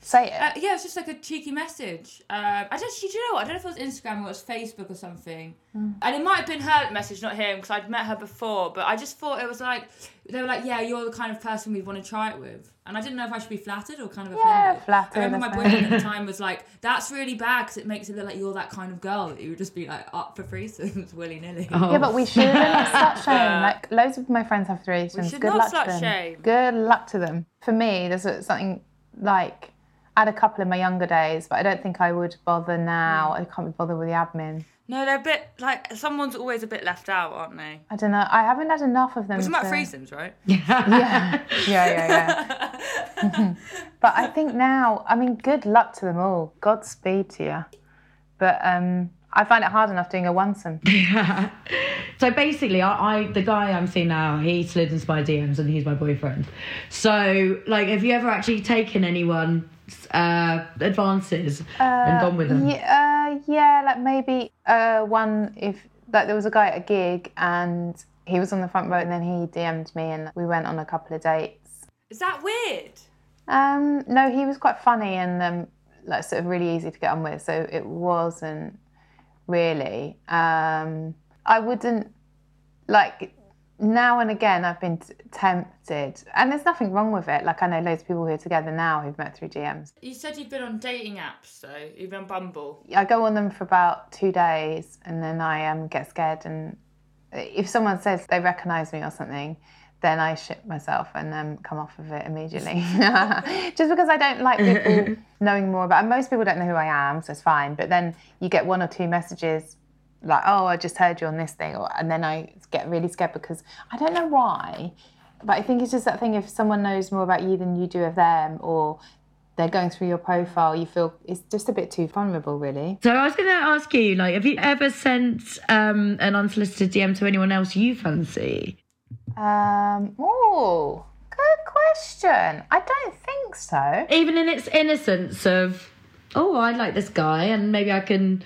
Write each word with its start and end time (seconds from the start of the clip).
Say 0.00 0.26
it. 0.26 0.32
Uh, 0.38 0.50
yeah, 0.56 0.74
it's 0.74 0.82
just 0.82 0.96
like 0.96 1.08
a 1.08 1.14
cheeky 1.14 1.50
message. 1.50 2.20
Uh, 2.28 2.64
I 2.70 2.76
don't. 2.76 3.00
Do 3.00 3.06
you 3.06 3.30
know 3.30 3.36
what? 3.36 3.44
I 3.44 3.48
don't 3.48 3.54
know 3.64 3.70
if 3.70 3.78
it 3.78 3.82
was 3.82 3.94
Instagram 3.94 4.18
or 4.20 4.24
it 4.24 4.28
was 4.28 4.42
Facebook 4.42 4.90
or 4.90 4.94
something. 4.94 5.54
Mm. 5.74 5.94
And 6.02 6.14
it 6.14 6.22
might 6.22 6.36
have 6.36 6.46
been 6.46 6.60
her 6.60 6.90
message, 6.90 7.22
not 7.22 7.36
him, 7.36 7.56
because 7.56 7.70
I'd 7.70 7.88
met 7.88 8.04
her 8.04 8.16
before. 8.16 8.70
But 8.74 8.84
I 8.86 8.96
just 8.96 9.18
thought 9.18 9.42
it 9.42 9.48
was 9.48 9.62
like 9.62 9.88
they 10.28 10.42
were 10.42 10.46
like, 10.46 10.66
"Yeah, 10.66 10.82
you're 10.82 11.06
the 11.06 11.10
kind 11.16 11.32
of 11.32 11.40
person 11.40 11.72
we'd 11.72 11.86
want 11.86 12.02
to 12.04 12.06
try 12.06 12.30
it 12.32 12.38
with." 12.38 12.70
And 12.86 12.98
I 12.98 13.00
didn't 13.00 13.16
know 13.16 13.24
if 13.24 13.32
I 13.32 13.38
should 13.38 13.48
be 13.48 13.56
flattered 13.56 13.98
or 13.98 14.08
kind 14.08 14.28
of 14.28 14.34
Yeah, 14.34 14.62
offended. 14.72 14.84
flattered, 14.84 15.20
I 15.20 15.24
remember 15.24 15.48
my 15.48 15.54
boyfriend 15.56 15.86
at 15.86 15.90
the 15.90 16.00
time 16.00 16.26
was 16.26 16.38
like, 16.38 16.66
"That's 16.82 17.10
really 17.10 17.34
bad 17.34 17.62
because 17.62 17.78
it 17.78 17.86
makes 17.86 18.10
it 18.10 18.16
look 18.16 18.26
like 18.26 18.36
you're 18.36 18.52
that 18.52 18.68
kind 18.68 18.92
of 18.92 19.00
girl 19.00 19.28
that 19.28 19.40
you 19.40 19.48
would 19.50 19.58
just 19.58 19.74
be 19.74 19.86
like 19.86 20.06
up 20.12 20.36
for 20.36 20.42
threesomes 20.42 21.14
willy 21.20 21.40
nilly." 21.40 21.66
Oh. 21.72 21.92
Yeah, 21.92 21.96
but 21.98 22.12
we 22.12 22.26
shouldn't. 22.26 22.54
Such 22.88 23.24
shame. 23.24 23.62
Like 23.62 23.90
loads 23.90 24.18
of 24.18 24.28
my 24.28 24.44
friends 24.44 24.68
have 24.68 24.82
threesomes. 24.82 25.22
We 25.22 25.28
should 25.30 25.40
Good 25.40 25.48
not 25.54 25.72
luck 25.72 25.72
slut 25.72 25.84
to 25.84 25.90
them. 25.92 26.00
shame. 26.00 26.38
Good 26.42 26.74
luck 26.74 27.06
to 27.08 27.18
them. 27.18 27.46
For 27.62 27.72
me, 27.72 28.08
there's 28.08 28.24
something 28.44 28.82
like 29.18 29.70
I 30.16 30.20
had 30.20 30.28
a 30.28 30.32
couple 30.32 30.62
in 30.62 30.68
my 30.68 30.76
younger 30.76 31.06
days, 31.06 31.48
but 31.48 31.58
I 31.58 31.62
don't 31.62 31.82
think 31.82 32.00
I 32.00 32.12
would 32.12 32.36
bother 32.44 32.78
now. 32.78 33.32
I 33.32 33.44
can't 33.44 33.68
be 33.68 33.74
bothered 33.76 33.98
with 33.98 34.08
the 34.08 34.14
admin. 34.14 34.64
No, 34.86 35.04
they're 35.06 35.18
a 35.18 35.22
bit 35.22 35.48
like 35.60 35.92
someone's 35.94 36.36
always 36.36 36.62
a 36.62 36.66
bit 36.66 36.84
left 36.84 37.08
out, 37.08 37.32
aren't 37.32 37.56
they? 37.56 37.80
I 37.90 37.96
don't 37.96 38.10
know. 38.10 38.26
I 38.30 38.42
haven't 38.42 38.68
had 38.68 38.82
enough 38.82 39.16
of 39.16 39.28
them. 39.28 39.38
It's 39.38 39.48
about 39.48 39.62
to- 39.62 39.68
threesomes, 39.68 40.12
right? 40.12 40.34
Yeah, 40.44 40.60
yeah, 40.68 41.42
yeah, 41.66 42.76
yeah. 43.22 43.54
but 44.00 44.12
I 44.14 44.26
think 44.26 44.54
now, 44.54 45.04
I 45.08 45.16
mean, 45.16 45.36
good 45.36 45.64
luck 45.64 45.94
to 45.94 46.04
them 46.04 46.18
all. 46.18 46.52
Godspeed 46.60 47.30
to 47.30 47.44
you. 47.44 47.64
But 48.38 48.60
um, 48.62 49.10
I 49.34 49.44
find 49.44 49.64
it 49.64 49.70
hard 49.70 49.90
enough 49.90 50.10
doing 50.10 50.26
a 50.26 50.32
onesome. 50.32 50.80
Yeah. 50.94 51.50
So 52.18 52.30
basically, 52.30 52.80
I, 52.80 53.18
I 53.18 53.26
the 53.32 53.42
guy 53.42 53.72
I'm 53.72 53.86
seeing 53.86 54.08
now, 54.08 54.38
he 54.38 54.62
slid 54.62 54.92
into 54.92 55.06
my 55.06 55.22
DMs 55.22 55.58
and 55.58 55.68
he's 55.68 55.84
my 55.84 55.94
boyfriend. 55.94 56.46
So, 56.88 57.60
like, 57.66 57.88
have 57.88 58.04
you 58.04 58.12
ever 58.12 58.28
actually 58.28 58.62
taken 58.62 59.04
anyone's 59.04 59.64
uh, 60.12 60.64
advances 60.80 61.62
and 61.80 62.20
gone 62.20 62.36
with 62.36 62.48
them? 62.48 62.68
Yeah, 62.68 63.36
uh, 63.36 63.40
yeah, 63.46 63.82
like 63.84 63.98
maybe 63.98 64.52
uh, 64.66 65.00
one 65.02 65.54
if 65.56 65.76
like 66.12 66.26
there 66.26 66.36
was 66.36 66.46
a 66.46 66.50
guy 66.50 66.68
at 66.68 66.78
a 66.78 66.80
gig 66.80 67.32
and 67.36 68.02
he 68.26 68.38
was 68.38 68.52
on 68.52 68.60
the 68.60 68.68
front 68.68 68.88
row 68.90 68.98
and 68.98 69.10
then 69.10 69.22
he 69.22 69.46
DM'd 69.46 69.94
me 69.94 70.04
and 70.04 70.30
we 70.34 70.46
went 70.46 70.66
on 70.66 70.78
a 70.78 70.84
couple 70.84 71.14
of 71.16 71.22
dates. 71.22 71.86
Is 72.10 72.20
that 72.20 72.42
weird? 72.42 72.92
Um, 73.48 74.04
no, 74.06 74.30
he 74.30 74.46
was 74.46 74.56
quite 74.56 74.78
funny 74.78 75.14
and 75.14 75.42
um, 75.42 75.66
like 76.06 76.24
sort 76.24 76.40
of 76.40 76.46
really 76.46 76.76
easy 76.76 76.90
to 76.90 76.98
get 76.98 77.12
on 77.12 77.22
with, 77.22 77.42
so 77.42 77.66
it 77.70 77.84
wasn't 77.84 78.78
really. 79.46 80.18
Um, 80.28 81.14
I 81.46 81.60
wouldn't 81.60 82.10
like 82.88 83.34
now 83.78 84.20
and 84.20 84.30
again 84.30 84.64
I've 84.64 84.80
been 84.80 84.98
t- 84.98 85.14
tempted, 85.30 86.22
and 86.34 86.50
there's 86.50 86.64
nothing 86.64 86.92
wrong 86.92 87.12
with 87.12 87.28
it. 87.28 87.44
Like 87.44 87.62
I 87.62 87.66
know 87.66 87.80
loads 87.80 88.02
of 88.02 88.08
people 88.08 88.26
who 88.26 88.32
are 88.32 88.38
together 88.38 88.70
now 88.70 89.00
who've 89.00 89.18
met 89.18 89.36
through 89.36 89.48
DMs. 89.48 89.92
You 90.00 90.14
said 90.14 90.38
you've 90.38 90.50
been 90.50 90.62
on 90.62 90.78
dating 90.78 91.16
apps, 91.16 91.60
though. 91.60 91.88
You've 91.96 92.10
been 92.10 92.20
on 92.20 92.26
Bumble. 92.26 92.86
I 92.94 93.04
go 93.04 93.24
on 93.24 93.34
them 93.34 93.50
for 93.50 93.64
about 93.64 94.12
two 94.12 94.32
days 94.32 94.98
and 95.04 95.22
then 95.22 95.40
I 95.40 95.66
um, 95.66 95.88
get 95.88 96.08
scared. 96.08 96.44
And 96.44 96.76
if 97.32 97.68
someone 97.68 98.00
says 98.00 98.26
they 98.28 98.40
recognise 98.40 98.92
me 98.92 99.00
or 99.00 99.10
something, 99.10 99.56
then 100.04 100.20
I 100.20 100.34
shit 100.34 100.66
myself 100.66 101.08
and 101.14 101.32
then 101.32 101.56
come 101.62 101.78
off 101.78 101.98
of 101.98 102.12
it 102.12 102.26
immediately. 102.26 102.74
Just 103.74 103.88
because 103.90 104.10
I 104.10 104.18
don't 104.18 104.42
like 104.42 104.58
people 104.58 105.16
knowing 105.40 105.72
more 105.72 105.86
about. 105.86 106.00
And 106.00 106.10
most 106.10 106.28
people 106.28 106.44
don't 106.44 106.58
know 106.58 106.66
who 106.66 106.74
I 106.74 106.84
am, 106.84 107.22
so 107.22 107.32
it's 107.32 107.40
fine. 107.40 107.74
But 107.74 107.88
then 107.88 108.14
you 108.38 108.50
get 108.50 108.66
one 108.66 108.82
or 108.82 108.86
two 108.86 109.08
messages 109.08 109.76
like, 110.22 110.42
"Oh, 110.46 110.66
I 110.66 110.76
just 110.76 110.98
heard 110.98 111.22
you 111.22 111.26
on 111.26 111.38
this 111.38 111.52
thing," 111.52 111.74
or, 111.74 111.88
and 111.98 112.10
then 112.10 112.22
I 112.22 112.52
get 112.70 112.86
really 112.88 113.08
scared 113.08 113.32
because 113.32 113.64
I 113.90 113.96
don't 113.96 114.12
know 114.12 114.26
why. 114.26 114.92
But 115.42 115.54
I 115.54 115.62
think 115.62 115.80
it's 115.80 115.90
just 115.90 116.04
that 116.04 116.20
thing. 116.20 116.34
If 116.34 116.50
someone 116.50 116.82
knows 116.82 117.10
more 117.10 117.22
about 117.22 117.42
you 117.42 117.56
than 117.56 117.74
you 117.74 117.86
do 117.86 118.04
of 118.04 118.14
them, 118.14 118.58
or 118.60 119.00
they're 119.56 119.68
going 119.68 119.88
through 119.88 120.08
your 120.08 120.18
profile, 120.18 120.76
you 120.76 120.84
feel 120.84 121.14
it's 121.24 121.40
just 121.50 121.70
a 121.70 121.72
bit 121.72 121.90
too 121.90 122.08
vulnerable, 122.08 122.58
really. 122.58 122.98
So 123.02 123.10
I 123.10 123.24
was 123.24 123.34
going 123.34 123.48
to 123.48 123.54
ask 123.54 123.94
you, 123.94 124.16
like, 124.16 124.34
have 124.34 124.44
you 124.44 124.56
ever 124.58 124.90
sent 124.90 125.58
um, 125.70 126.18
an 126.20 126.34
unsolicited 126.36 126.92
DM 126.92 127.16
to 127.18 127.26
anyone 127.26 127.52
else 127.52 127.74
you 127.74 127.94
fancy? 127.94 128.83
Um, 129.36 130.14
oh, 130.18 131.04
good 131.30 131.64
question. 131.66 132.62
I 132.70 132.80
don't 132.80 133.14
think 133.16 133.54
so. 133.56 134.06
Even 134.10 134.36
in 134.36 134.48
its 134.48 134.68
innocence 134.68 135.46
of, 135.46 135.90
oh, 136.34 136.56
I 136.56 136.72
like 136.72 136.94
this 136.94 137.08
guy, 137.08 137.44
and 137.44 137.72
maybe 137.72 137.92
I 137.92 138.00
can 138.00 138.42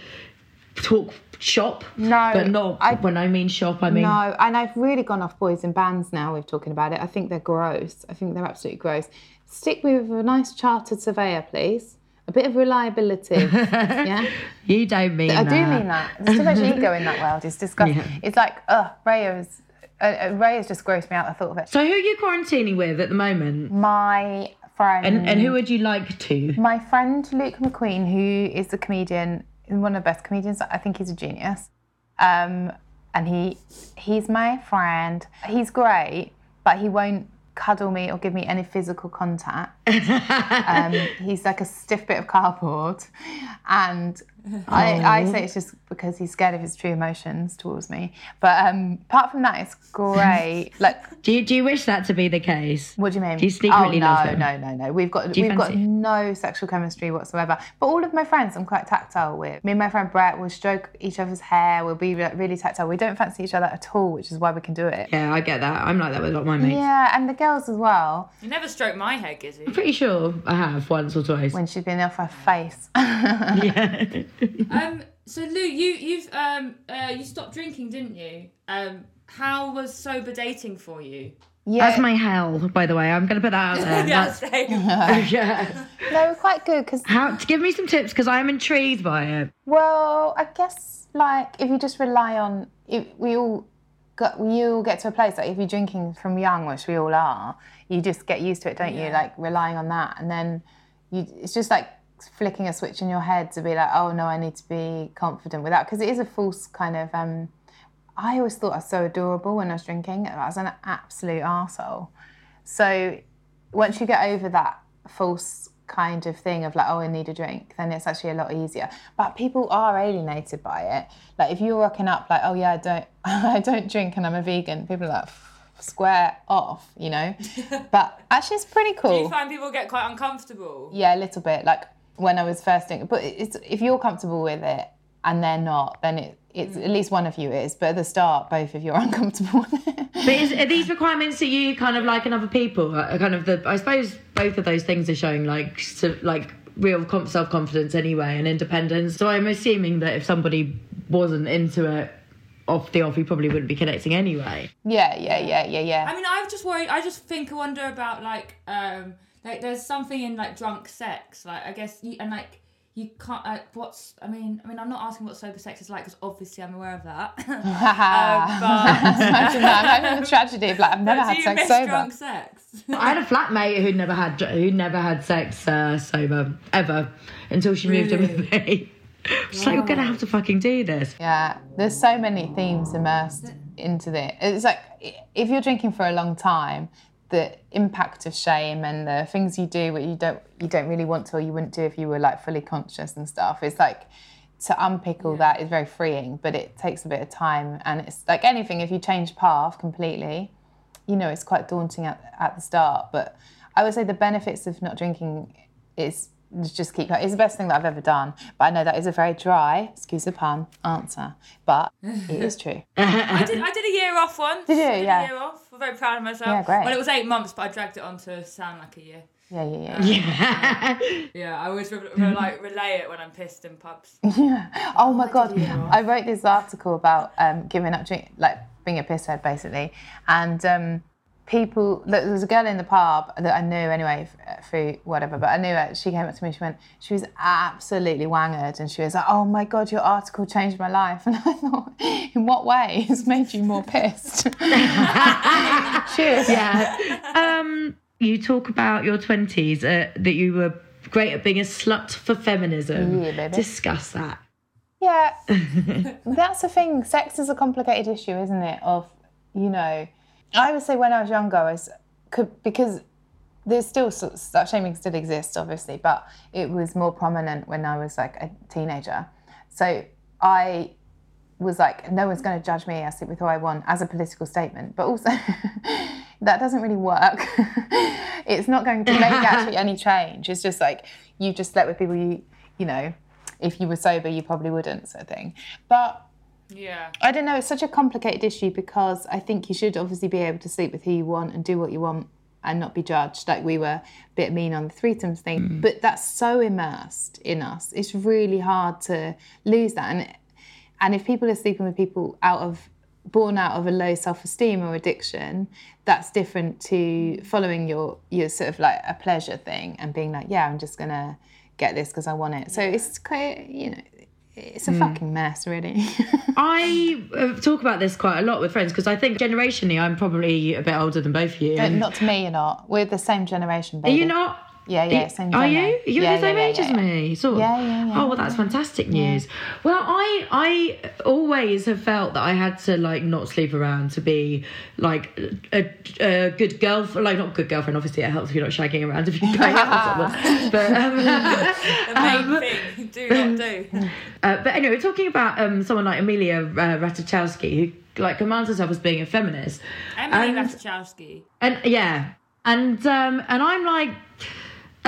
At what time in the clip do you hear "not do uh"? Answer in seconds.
343.29-344.57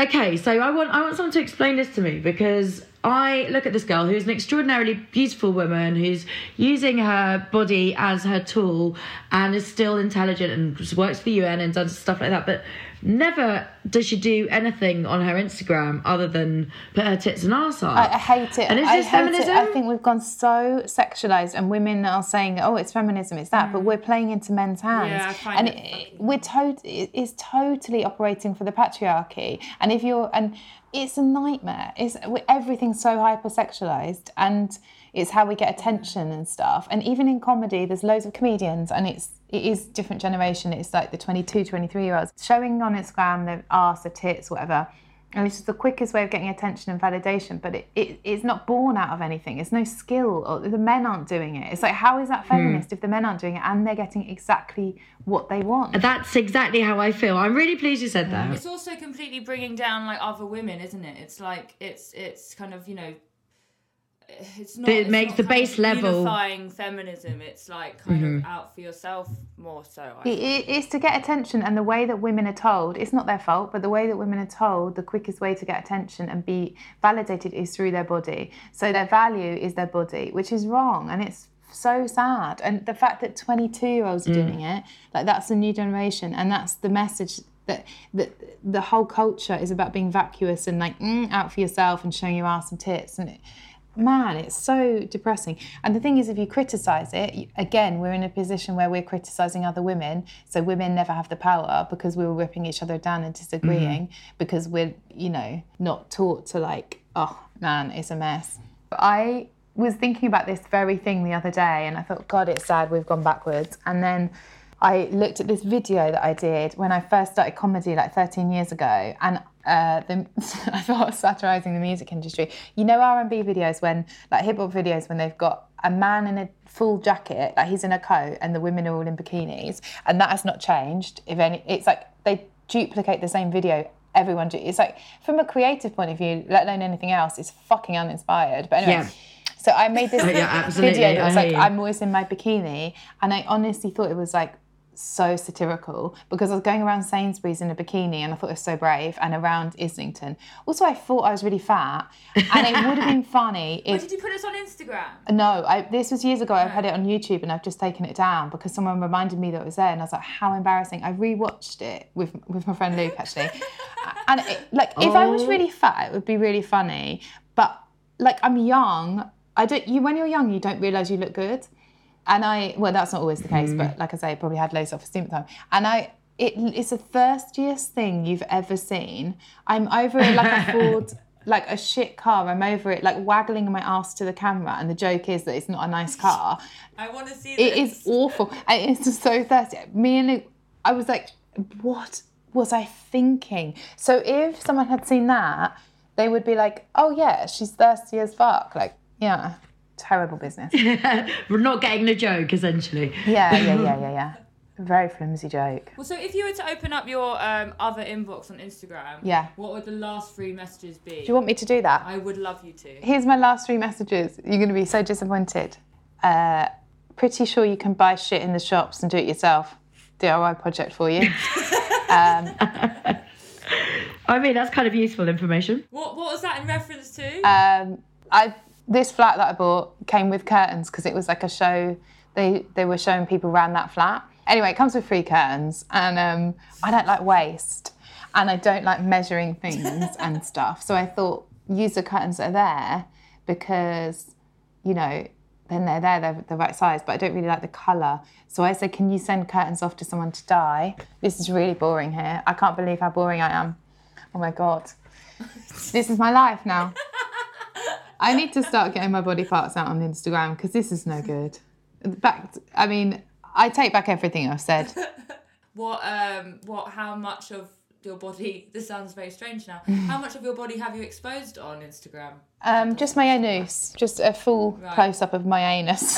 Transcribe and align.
okay, 0.01 0.37
so 0.37 0.59
I 0.59 0.71
want 0.71 0.91
I 0.91 1.03
want 1.03 1.17
someone 1.17 1.33
to 1.33 1.41
explain 1.41 1.77
this 1.77 1.95
to 1.95 2.01
me 2.01 2.19
because 2.19 2.85
I 3.03 3.47
look 3.51 3.67
at 3.67 3.73
this 3.73 3.85
girl 3.85 4.07
who's 4.07 4.25
an 4.25 4.31
extraordinarily 4.31 4.95
beautiful 4.95 5.53
woman 5.53 5.97
who's 5.97 6.27
using 6.57 6.99
her 6.99 7.47
body 7.51 7.95
as 7.97 8.25
her 8.25 8.41
tool 8.41 8.97
and 9.33 9.55
is 9.55 9.67
still 9.67 9.97
intelligent 9.97 10.53
and 10.53 10.99
works 10.99 11.19
for 11.19 11.25
the 11.25 11.33
UN 11.33 11.61
and 11.61 11.73
does 11.73 11.99
stuff 11.99 12.21
like 12.21 12.31
that, 12.31 12.45
but 12.45 12.63
never 13.03 13.67
does 13.89 14.07
she 14.07 14.17
do 14.19 14.47
anything 14.51 15.07
on 15.07 15.23
her 15.23 15.35
Instagram 15.35 16.03
other 16.05 16.29
than 16.29 16.71
put 16.95 17.05
her 17.05 17.17
tits 17.17 17.45
and 17.45 17.55
arse 17.55 17.83
out. 17.83 17.97
I, 17.97 18.15
I 18.15 18.19
hate 18.19 18.59
it. 18.59 18.71
And 18.71 18.79
is 18.79 18.87
I 18.89 18.97
this 18.99 19.07
hate 19.07 19.11
feminism? 19.19 19.51
It. 19.51 19.57
I 19.57 19.67
think 19.73 19.87
we've 19.87 20.03
gone 20.03 20.21
so 20.21 20.83
sexualized, 20.85 21.55
and 21.55 21.71
women 21.71 22.05
are 22.05 22.23
saying, 22.23 22.61
"Oh, 22.61 22.77
it's 22.77 22.93
feminism, 22.93 23.39
it's 23.39 23.51
that," 23.51 23.73
but 23.73 23.81
we're 23.83 23.99
playing 23.99 24.31
into 24.31 24.53
men's 24.53 24.81
hands, 24.81 25.01
Mm. 25.11 25.43
Yeah, 25.45 25.51
I 25.51 25.55
and 25.57 25.69
it 25.69 25.77
it, 25.77 26.21
we're 26.21 26.41
it- 26.85 27.11
it's 27.15 27.33
totally 27.37 28.05
operating 28.05 28.55
for 28.55 28.65
the 28.65 28.73
patriarchy. 28.73 29.61
And 29.81 29.93
if 29.93 30.03
you're, 30.03 30.31
and 30.35 30.55
it's 30.93 31.17
a 31.17 31.23
nightmare. 31.23 31.93
It's 31.97 32.17
everything's 32.49 33.01
so 33.01 33.17
hypersexualized, 33.17 34.31
and 34.37 34.77
it's 35.13 35.31
how 35.31 35.45
we 35.47 35.55
get 35.55 35.71
attention 35.79 36.31
and 36.33 36.47
stuff. 36.47 36.87
And 36.91 37.03
even 37.03 37.29
in 37.29 37.41
comedy, 37.41 37.85
there's 37.85 38.03
loads 38.03 38.27
of 38.27 38.33
comedians, 38.33 38.91
and 38.93 39.07
it's 39.07 39.31
it 39.53 39.65
is 39.65 39.85
different 39.85 40.23
generation. 40.23 40.73
It's 40.73 40.95
like 40.95 41.11
the 41.11 41.19
22, 41.19 41.65
23 41.65 42.05
year 42.05 42.17
olds 42.17 42.33
showing 42.41 42.81
on 42.83 42.95
Instagram 42.95 43.47
their 43.47 43.65
arse, 43.71 44.03
their 44.03 44.13
tits, 44.13 44.51
whatever. 44.51 44.87
And 45.33 45.47
it's 45.47 45.57
just 45.57 45.67
the 45.67 45.75
quickest 45.75 46.13
way 46.13 46.25
of 46.25 46.31
getting 46.31 46.49
attention 46.49 46.91
and 46.91 47.01
validation, 47.01 47.61
but 47.61 47.77
it, 47.77 47.87
it, 47.95 48.21
it's 48.25 48.43
not 48.43 48.67
born 48.67 48.97
out 48.97 49.11
of 49.11 49.21
anything. 49.21 49.61
It's 49.61 49.71
no 49.71 49.85
skill, 49.85 50.45
or 50.45 50.59
the 50.59 50.77
men 50.77 51.07
aren't 51.07 51.29
doing 51.29 51.55
it. 51.55 51.73
It's 51.73 51.83
like, 51.83 51.95
how 51.95 52.21
is 52.21 52.29
that 52.31 52.43
hmm. 52.47 52.49
feminist 52.49 52.93
if 52.93 53.01
the 53.01 53.07
men 53.07 53.25
aren't 53.25 53.41
doing 53.41 53.55
it 53.55 53.63
and 53.65 53.87
they're 53.87 53.95
getting 53.95 54.29
exactly 54.29 55.01
what 55.27 55.49
they 55.49 55.61
want? 55.61 56.01
That's 56.03 56.35
exactly 56.35 56.81
how 56.81 56.99
I 56.99 57.13
feel. 57.13 57.37
I'm 57.37 57.55
really 57.55 57.77
pleased 57.77 58.03
you 58.03 58.09
said 58.09 58.33
that. 58.33 58.51
It's 58.53 58.67
also 58.67 58.97
completely 58.97 59.39
bringing 59.39 59.77
down 59.77 60.05
like 60.05 60.19
other 60.21 60.45
women, 60.45 60.81
isn't 60.81 61.05
it? 61.05 61.17
It's 61.19 61.39
like 61.39 61.77
it's 61.79 62.13
it's 62.13 62.55
kind 62.55 62.75
of 62.75 62.89
you 62.89 62.97
know. 62.97 63.15
It's 64.59 64.77
not. 64.79 64.89
It 64.89 64.99
it's 65.03 65.11
makes 65.11 65.31
not 65.31 65.37
the 65.39 65.43
base 65.45 65.79
level- 65.79 66.03
Mm-hmm. 66.11 66.19
Unifying 66.21 66.71
feminism. 66.71 67.41
It's 67.43 67.69
like 67.69 68.03
kind 68.05 68.25
of 68.39 68.45
out 68.45 68.75
for 68.75 68.81
yourself 68.81 69.29
more 69.57 69.85
so. 69.85 70.03
I 70.03 70.29
It, 70.29 70.39
it- 70.39 70.65
it's 70.69 70.87
to 70.89 70.99
get 70.99 71.19
attention, 71.21 71.63
and 71.63 71.77
the 71.77 71.83
way 71.83 72.05
that 72.07 72.21
women 72.21 72.47
are 72.47 72.53
told, 72.55 72.97
it's 72.97 73.13
not 73.13 73.27
their 73.27 73.39
fault, 73.39 73.73
but 73.73 73.83
the 73.83 73.89
way 73.89 74.07
that 74.07 74.17
women 74.17 74.39
are 74.39 74.47
told, 74.47 74.97
the 74.97 75.03
quickest 75.03 75.41
way 75.41 75.55
to 75.55 75.65
get 75.65 75.83
attention 75.85 76.29
and 76.29 76.45
be 76.45 76.75
validated 77.03 77.53
is 77.55 77.75
through 77.75 77.91
their 77.91 78.05
body. 78.05 78.51
So 78.73 78.93
their 78.93 79.07
value 79.07 79.55
is 79.57 79.75
their 79.75 79.87
body, 79.87 80.31
which 80.33 80.53
is 80.53 80.67
wrong, 80.67 81.11
and 81.11 81.23
it's 81.23 81.49
so 81.73 82.07
sad. 82.07 82.61
And 82.63 82.85
the 82.87 82.95
fact 82.95 83.21
that 83.21 83.37
22 83.37 83.87
year 83.87 84.05
olds 84.05 84.29
are 84.29 84.35
doing 84.35 84.61
it, 84.61 84.83
like 85.15 85.27
that's 85.27 85.49
the 85.49 85.55
new 85.57 85.73
generation, 85.73 86.35
and 86.35 86.51
that's 86.51 86.75
the 86.75 86.89
message. 86.89 87.41
That, 87.67 87.85
that 88.15 88.31
the 88.65 88.81
whole 88.81 89.05
culture 89.07 89.55
is 89.55 89.71
about 89.71 89.93
being 89.93 90.11
vacuous 90.11 90.67
and 90.67 90.81
like 90.81 90.99
mm, 90.99 91.31
out 91.31 91.53
for 91.53 91.61
yourself 91.61 92.03
and 92.03 92.13
showing 92.13 92.35
your 92.35 92.47
ass 92.47 92.73
and 92.73 92.81
tits 92.81 93.17
and 93.21 93.29
it, 93.29 93.41
man, 93.97 94.37
it's 94.37 94.57
so 94.57 95.01
depressing. 95.01 95.59
And 95.83 95.95
the 95.95 96.01
thing 96.01 96.19
is, 96.19 96.29
if 96.29 96.39
you 96.39 96.47
criticize 96.47 97.11
it, 97.13 97.49
again, 97.57 97.99
we're 97.99 98.13
in 98.13 98.23
a 98.23 98.29
position 98.29 98.77
where 98.77 98.89
we're 98.89 99.03
criticizing 99.03 99.65
other 99.65 99.83
women. 99.83 100.27
So 100.49 100.63
women 100.63 100.95
never 100.95 101.13
have 101.13 101.29
the 101.29 101.37
power 101.37 101.87
because 101.91 102.17
we 102.17 102.25
were 102.25 102.35
ripping 102.35 102.67
each 102.67 102.83
other 102.83 102.99
down 102.99 103.25
and 103.25 103.35
disagreeing 103.35 104.09
mm-hmm. 104.09 104.35
because 104.39 104.69
we're, 104.69 104.95
you 105.15 105.31
know, 105.31 105.63
not 105.79 106.11
taught 106.11 106.47
to 106.47 106.59
like, 106.61 107.01
oh 107.17 107.39
man, 107.61 107.91
it's 107.91 108.11
a 108.11 108.17
mess. 108.17 108.59
But 108.89 109.01
I 109.03 109.49
was 109.75 109.95
thinking 109.95 110.29
about 110.29 110.47
this 110.47 110.61
very 110.71 110.97
thing 110.97 111.25
the 111.25 111.33
other 111.33 111.51
day 111.51 111.87
and 111.87 111.97
I 111.97 112.03
thought, 112.03 112.29
God, 112.29 112.49
it's 112.49 112.67
sad 112.67 112.91
we've 112.91 113.07
gone 113.07 113.23
backwards. 113.23 113.79
And 113.87 114.03
then 114.03 114.31
I 114.83 115.09
looked 115.13 115.41
at 115.41 115.47
this 115.47 115.63
video 115.63 116.11
that 116.11 116.25
I 116.25 116.33
did 116.33 116.73
when 116.75 116.91
I 116.91 117.01
first 117.01 117.33
started 117.33 117.55
comedy 117.55 117.95
like 117.95 118.15
13 118.15 118.51
years 118.51 118.73
ago, 118.73 119.15
and 119.21 119.43
uh, 119.67 120.01
the, 120.01 120.27
I 120.73 120.81
thought 120.81 121.03
I 121.03 121.05
was 121.07 121.19
satirising 121.19 121.75
the 121.75 121.81
music 121.81 122.13
industry. 122.13 122.51
You 122.77 122.85
know 122.85 122.99
R&B 123.01 123.43
videos 123.43 123.83
when, 123.83 124.07
like 124.31 124.45
hip 124.45 124.57
hop 124.57 124.73
videos, 124.73 125.09
when 125.09 125.19
they've 125.19 125.37
got 125.37 125.69
a 125.85 125.91
man 125.91 126.27
in 126.27 126.39
a 126.39 126.49
full 126.67 126.99
jacket, 126.99 127.53
like 127.57 127.69
he's 127.69 127.85
in 127.85 127.93
a 127.93 127.99
coat, 127.99 128.39
and 128.41 128.55
the 128.55 128.61
women 128.61 128.87
are 128.89 128.95
all 128.95 129.07
in 129.07 129.17
bikinis, 129.17 129.81
and 130.07 130.19
that 130.21 130.31
has 130.31 130.45
not 130.45 130.61
changed. 130.61 131.21
If 131.27 131.39
any, 131.39 131.63
it's 131.67 131.87
like 131.87 132.05
they 132.25 132.47
duplicate 132.69 133.21
the 133.21 133.29
same 133.29 133.53
video. 133.53 133.91
Everyone, 134.15 134.49
do, 134.49 134.57
it's 134.57 134.79
like 134.79 134.97
from 135.25 135.39
a 135.39 135.45
creative 135.45 135.95
point 135.95 136.11
of 136.11 136.19
view, 136.19 136.45
let 136.49 136.65
alone 136.65 136.83
anything 136.83 137.13
else, 137.13 137.39
it's 137.39 137.51
fucking 137.51 137.97
uninspired. 137.97 138.69
But 138.71 138.85
anyway. 138.85 138.93
Yeah. 138.93 139.11
So 139.59 139.73
I 139.73 139.89
made 139.89 140.11
this 140.11 140.25
Yeah, 140.35 140.71
video 140.71 141.15
that 141.17 141.27
was 141.27 141.35
like. 141.37 141.55
I'm 141.55 141.79
always 141.79 142.01
in 142.01 142.11
my 142.11 142.25
bikini. 142.25 142.95
And 143.21 143.35
I 143.35 143.45
honestly 143.47 143.91
thought 143.91 144.11
it 144.11 144.17
was 144.17 144.33
like 144.33 144.55
so 145.01 145.37
satirical 145.37 146.15
because 146.29 146.51
I 146.51 146.55
was 146.55 146.63
going 146.63 146.83
around 146.83 147.03
Sainsbury's 147.03 147.61
in 147.61 147.71
a 147.71 147.75
bikini 147.75 148.17
and 148.17 148.33
I 148.33 148.37
thought 148.37 148.49
it 148.49 148.55
was 148.55 148.63
so 148.63 148.77
brave 148.77 149.19
and 149.21 149.35
around 149.35 149.75
Islington. 149.81 150.37
Also, 150.67 150.85
I 150.85 150.95
thought 150.95 151.21
I 151.21 151.31
was 151.31 151.43
really 151.43 151.59
fat 151.59 152.11
and 152.37 152.67
it 152.67 152.75
would 152.87 152.99
have 152.99 153.09
been 153.09 153.23
funny 153.39 153.83
if. 153.85 154.03
did 154.03 154.13
you 154.13 154.19
put 154.19 154.31
this 154.31 154.45
on 154.45 154.55
Instagram? 154.55 155.09
No, 155.31 155.65
I, 155.67 155.89
this 155.91 156.11
was 156.11 156.25
years 156.25 156.41
ago. 156.41 156.55
I've 156.55 156.71
had 156.71 156.85
it 156.85 156.93
on 156.93 157.07
YouTube 157.07 157.43
and 157.43 157.51
I've 157.51 157.63
just 157.63 157.81
taken 157.81 158.05
it 158.05 158.15
down 158.15 158.51
because 158.51 158.75
someone 158.75 159.01
reminded 159.01 159.39
me 159.39 159.51
that 159.53 159.63
it 159.63 159.65
was 159.65 159.77
there, 159.77 159.89
and 159.89 160.01
I 160.01 160.05
was 160.05 160.13
like, 160.13 160.23
"How 160.23 160.55
embarrassing!" 160.55 161.03
I 161.03 161.13
rewatched 161.13 161.83
it 161.83 162.11
with 162.15 162.35
with 162.49 162.67
my 162.67 162.75
friend 162.75 162.97
Luke 162.97 163.15
actually, 163.19 163.51
and 164.29 164.41
it, 164.41 164.61
like 164.73 164.93
if 164.99 165.15
I 165.15 165.27
was 165.27 165.45
really 165.47 165.71
fat, 165.71 166.09
it 166.09 166.13
would 166.13 166.25
be 166.25 166.37
really 166.37 166.63
funny. 166.63 167.23
But 167.55 167.79
like 168.19 168.39
I'm 168.43 168.57
young, 168.57 169.31
I 169.57 169.67
don't. 169.67 169.87
You 169.89 170.03
when 170.03 170.17
you're 170.17 170.27
young, 170.27 170.53
you 170.53 170.61
don't 170.61 170.81
realize 170.81 171.11
you 171.11 171.17
look 171.17 171.33
good, 171.33 171.67
and 172.27 172.45
I 172.45 172.75
well, 172.77 172.93
that's 172.93 173.13
not 173.13 173.21
always 173.21 173.41
the 173.41 173.49
case, 173.49 173.73
but 173.73 173.97
mm. 173.97 173.99
like 173.99 174.15
I 174.15 174.17
say, 174.17 174.33
I 174.33 174.35
probably 174.35 174.59
had 174.59 174.73
low 174.73 174.85
self 174.85 175.03
esteem 175.03 175.25
at 175.25 175.31
the 175.31 175.37
time, 175.37 175.47
and 175.73 175.87
I. 175.87 176.13
It, 176.39 176.55
it's 176.57 176.89
the 176.89 176.97
thirstiest 176.97 177.93
thing 177.93 178.25
you've 178.25 178.43
ever 178.49 178.75
seen. 178.75 179.37
I'm 179.67 179.87
over 179.89 180.19
it 180.21 180.35
like 180.35 180.69
a 180.69 180.73
Ford 180.73 181.13
like 181.47 181.69
a 181.69 181.77
shit 181.77 182.17
car. 182.17 182.49
I'm 182.49 182.63
over 182.63 182.91
it, 182.91 183.03
like 183.03 183.17
waggling 183.19 183.71
my 183.71 183.81
ass 183.81 184.15
to 184.15 184.25
the 184.25 184.33
camera. 184.33 184.77
And 184.79 184.89
the 184.89 184.95
joke 184.95 185.29
is 185.29 185.45
that 185.45 185.55
it's 185.55 185.69
not 185.69 185.87
a 185.87 185.91
nice 185.91 186.17
car. 186.17 186.59
I 186.99 187.11
want 187.11 187.29
to 187.29 187.35
see 187.35 187.55
It 187.55 187.75
this. 187.75 188.01
is 188.01 188.03
awful. 188.07 188.53
And 188.67 188.91
it's 188.91 189.05
just 189.05 189.23
so 189.23 189.45
thirsty. 189.45 189.79
Me 189.93 190.19
and 190.19 190.29
Luke, 190.29 190.45
I 190.85 190.93
was 190.93 191.09
like, 191.09 191.31
what 191.83 192.23
was 192.53 192.73
I 192.73 192.85
thinking? 192.85 193.75
So 193.97 194.23
if 194.25 194.61
someone 194.61 194.89
had 194.89 195.07
seen 195.07 195.27
that, 195.29 195.77
they 196.17 196.29
would 196.29 196.45
be 196.45 196.55
like, 196.55 196.87
oh 196.95 197.11
yeah, 197.11 197.47
she's 197.47 197.71
thirsty 197.71 198.19
as 198.19 198.35
fuck. 198.35 198.75
Like, 198.75 198.95
yeah, 199.21 199.55
terrible 200.01 200.37
business. 200.39 200.73
We're 201.49 201.59
not 201.59 201.81
getting 201.81 202.05
the 202.07 202.15
joke, 202.15 202.53
essentially. 202.53 203.13
yeah, 203.27 203.57
yeah, 203.57 203.83
yeah, 203.83 204.01
yeah. 204.01 204.11
Yeah. 204.21 204.35
Very 204.87 205.11
flimsy 205.11 205.49
joke. 205.51 205.93
Well, 205.99 206.07
so 206.07 206.17
if 206.19 206.35
you 206.35 206.47
were 206.47 206.55
to 206.55 206.71
open 206.71 206.95
up 206.95 207.07
your 207.07 207.39
um, 207.43 207.75
other 207.79 208.03
inbox 208.03 208.51
on 208.51 208.57
Instagram, 208.59 209.19
Yeah. 209.23 209.49
what 209.57 209.73
would 209.73 209.85
the 209.85 209.91
last 209.93 210.35
three 210.35 210.53
messages 210.53 210.97
be? 210.97 211.21
Do 211.21 211.25
you 211.29 211.35
want 211.35 211.45
me 211.45 211.53
to 211.53 211.67
do 211.67 211.83
that? 211.83 212.03
I 212.07 212.17
would 212.17 212.39
love 212.39 212.65
you 212.65 212.73
to. 212.73 212.89
Here's 213.03 213.27
my 213.27 213.37
last 213.37 213.67
three 213.67 213.77
messages. 213.77 214.39
You're 214.43 214.57
going 214.57 214.69
to 214.69 214.75
be 214.75 214.87
so 214.87 215.03
disappointed. 215.03 215.77
Uh, 216.23 216.69
pretty 217.17 217.45
sure 217.45 217.67
you 217.67 217.77
can 217.77 217.93
buy 217.93 218.15
shit 218.15 218.41
in 218.41 218.55
the 218.55 218.59
shops 218.59 219.03
and 219.03 219.11
do 219.11 219.19
it 219.19 219.27
yourself. 219.27 219.75
DIY 220.19 220.59
project 220.63 220.95
for 220.95 221.11
you. 221.11 221.29
I 222.11 223.21
mean, 224.41 224.55
that's 224.55 224.71
kind 224.75 224.89
of 224.89 224.95
useful 224.95 225.29
information. 225.29 225.85
What 225.91 226.17
What 226.17 226.33
was 226.33 226.43
that 226.43 226.61
in 226.63 226.67
reference 226.69 227.11
to? 227.17 227.41
um, 227.43 227.99
I 228.31 228.55
this 228.89 229.11
flat 229.11 229.37
that 229.37 229.49
I 229.49 229.53
bought 229.53 229.95
came 230.07 230.31
with 230.31 230.45
curtains 230.45 230.91
because 230.91 231.07
it 231.07 231.15
was 231.15 231.29
like 231.29 231.43
a 231.43 231.49
show. 231.49 231.97
They 232.35 232.67
they 232.75 232.85
were 232.85 232.99
showing 232.99 233.27
people 233.27 233.51
around 233.51 233.73
that 233.75 233.93
flat. 233.93 234.25
Anyway, 234.47 234.71
it 234.71 234.77
comes 234.77 234.95
with 234.95 235.05
free 235.05 235.23
curtains, 235.23 235.85
and 235.91 236.19
um, 236.19 236.55
I 236.83 236.91
don't 236.91 237.07
like 237.07 237.23
waste, 237.23 237.93
and 238.35 238.51
I 238.51 238.57
don't 238.57 238.85
like 238.85 239.03
measuring 239.03 239.55
things 239.55 240.17
and 240.19 240.45
stuff. 240.53 240.83
So 240.83 240.95
I 240.95 241.07
thought 241.07 241.47
use 241.69 241.95
the 241.95 242.03
curtains 242.03 242.39
that 242.39 242.49
are 242.49 242.53
there 242.53 243.05
because 243.47 244.35
you 244.83 244.95
know 244.95 245.27
then 245.71 245.85
they're 245.85 246.01
there, 246.01 246.21
they're 246.21 246.45
the 246.49 246.57
right 246.57 246.75
size, 246.75 247.01
but 247.05 247.13
I 247.13 247.17
don't 247.17 247.33
really 247.33 247.47
like 247.47 247.63
the 247.63 247.69
colour. 247.69 248.21
So 248.49 248.65
I 248.65 248.73
said, 248.73 248.93
Can 248.93 249.11
you 249.11 249.19
send 249.19 249.49
curtains 249.49 249.83
off 249.83 249.97
to 249.99 250.05
someone 250.05 250.33
to 250.33 250.47
dye? 250.47 250.97
This 251.21 251.39
is 251.39 251.51
really 251.51 251.75
boring 251.75 252.13
here. 252.13 252.43
I 252.47 252.53
can't 252.53 252.77
believe 252.77 253.01
how 253.01 253.11
boring 253.11 253.41
I 253.41 253.53
am. 253.53 253.77
Oh 254.35 254.39
my 254.39 254.51
God. 254.51 254.91
this 255.93 256.11
is 256.11 256.19
my 256.19 256.31
life 256.33 256.67
now. 256.67 256.93
I 258.21 258.35
need 258.35 258.53
to 258.53 258.63
start 258.63 258.95
getting 258.95 259.11
my 259.11 259.23
body 259.23 259.45
parts 259.45 259.77
out 259.77 259.89
on 259.89 260.01
Instagram 260.01 260.57
because 260.57 260.73
this 260.73 260.93
is 260.93 261.07
no 261.07 261.21
good. 261.23 261.59
Back, 262.05 262.55
I 262.75 262.87
mean, 262.87 263.23
I 263.55 263.69
take 263.71 263.93
back 263.93 264.09
everything 264.09 264.49
I've 264.49 264.61
said. 264.61 264.93
what 265.75 266.01
um 266.05 266.61
what 266.67 266.89
how 266.91 267.15
much 267.17 267.51
of 267.51 267.69
your 268.03 268.17
body? 268.17 268.69
This 268.73 268.87
sounds 268.89 269.13
very 269.15 269.31
strange 269.31 269.67
now. 269.69 269.83
How 270.07 270.19
much 270.19 270.35
of 270.35 270.43
your 270.43 270.55
body 270.55 270.79
have 270.79 270.97
you 270.97 271.03
exposed 271.03 271.59
on 271.59 271.81
Instagram? 271.83 272.33
Um, 272.63 272.97
just 272.97 273.15
my 273.17 273.25
anus, 273.27 273.93
just 273.97 274.21
a 274.21 274.33
full 274.33 274.73
Right. 274.73 274.95
close 274.95 275.21
up 275.23 275.33
of 275.35 275.45
my 275.45 275.61
anus. 275.61 276.17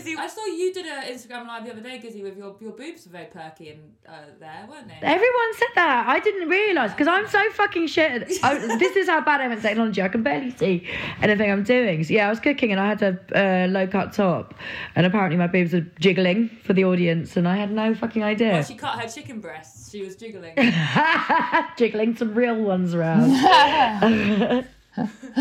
Gizzi, 0.00 0.16
I 0.16 0.26
saw 0.26 0.44
you 0.46 0.72
did 0.72 0.86
an 0.86 1.02
Instagram 1.04 1.46
live 1.46 1.64
the 1.64 1.72
other 1.72 1.80
day, 1.80 2.00
Gizzi, 2.02 2.22
with 2.22 2.36
your 2.36 2.56
your 2.60 2.72
boobs 2.72 3.06
were 3.06 3.12
very 3.12 3.26
perky 3.26 3.70
and 3.70 3.80
uh, 4.08 4.12
there, 4.38 4.66
weren't 4.68 4.88
they? 4.88 4.94
Everyone 5.02 5.54
said 5.54 5.68
that. 5.74 6.06
I 6.08 6.18
didn't 6.20 6.48
realise 6.48 6.92
because 6.92 7.08
I'm 7.08 7.28
so 7.28 7.50
fucking 7.50 7.86
shit. 7.86 8.22
At, 8.22 8.30
I, 8.42 8.76
this 8.78 8.96
is 8.96 9.08
how 9.08 9.20
bad 9.20 9.40
I 9.40 9.44
am 9.44 9.52
at 9.52 9.62
technology. 9.62 10.02
I 10.02 10.08
can 10.08 10.22
barely 10.22 10.50
see 10.52 10.86
anything 11.22 11.50
I'm 11.50 11.64
doing. 11.64 12.04
So 12.04 12.14
yeah, 12.14 12.26
I 12.26 12.30
was 12.30 12.40
cooking 12.40 12.72
and 12.72 12.80
I 12.80 12.88
had 12.88 13.02
a 13.02 13.64
uh, 13.64 13.68
low 13.68 13.86
cut 13.86 14.12
top, 14.12 14.54
and 14.94 15.06
apparently 15.06 15.36
my 15.36 15.46
boobs 15.46 15.72
were 15.72 15.86
jiggling 15.98 16.48
for 16.64 16.72
the 16.72 16.84
audience, 16.84 17.36
and 17.36 17.46
I 17.46 17.56
had 17.56 17.70
no 17.70 17.94
fucking 17.94 18.22
idea. 18.22 18.52
Well, 18.52 18.62
she 18.62 18.76
cut 18.76 18.98
her 18.98 19.08
chicken 19.08 19.40
breasts. 19.40 19.90
She 19.90 20.02
was 20.02 20.16
jiggling. 20.16 20.54
jiggling 21.76 22.16
some 22.16 22.34
real 22.34 22.56
ones 22.56 22.94
around. 22.94 23.30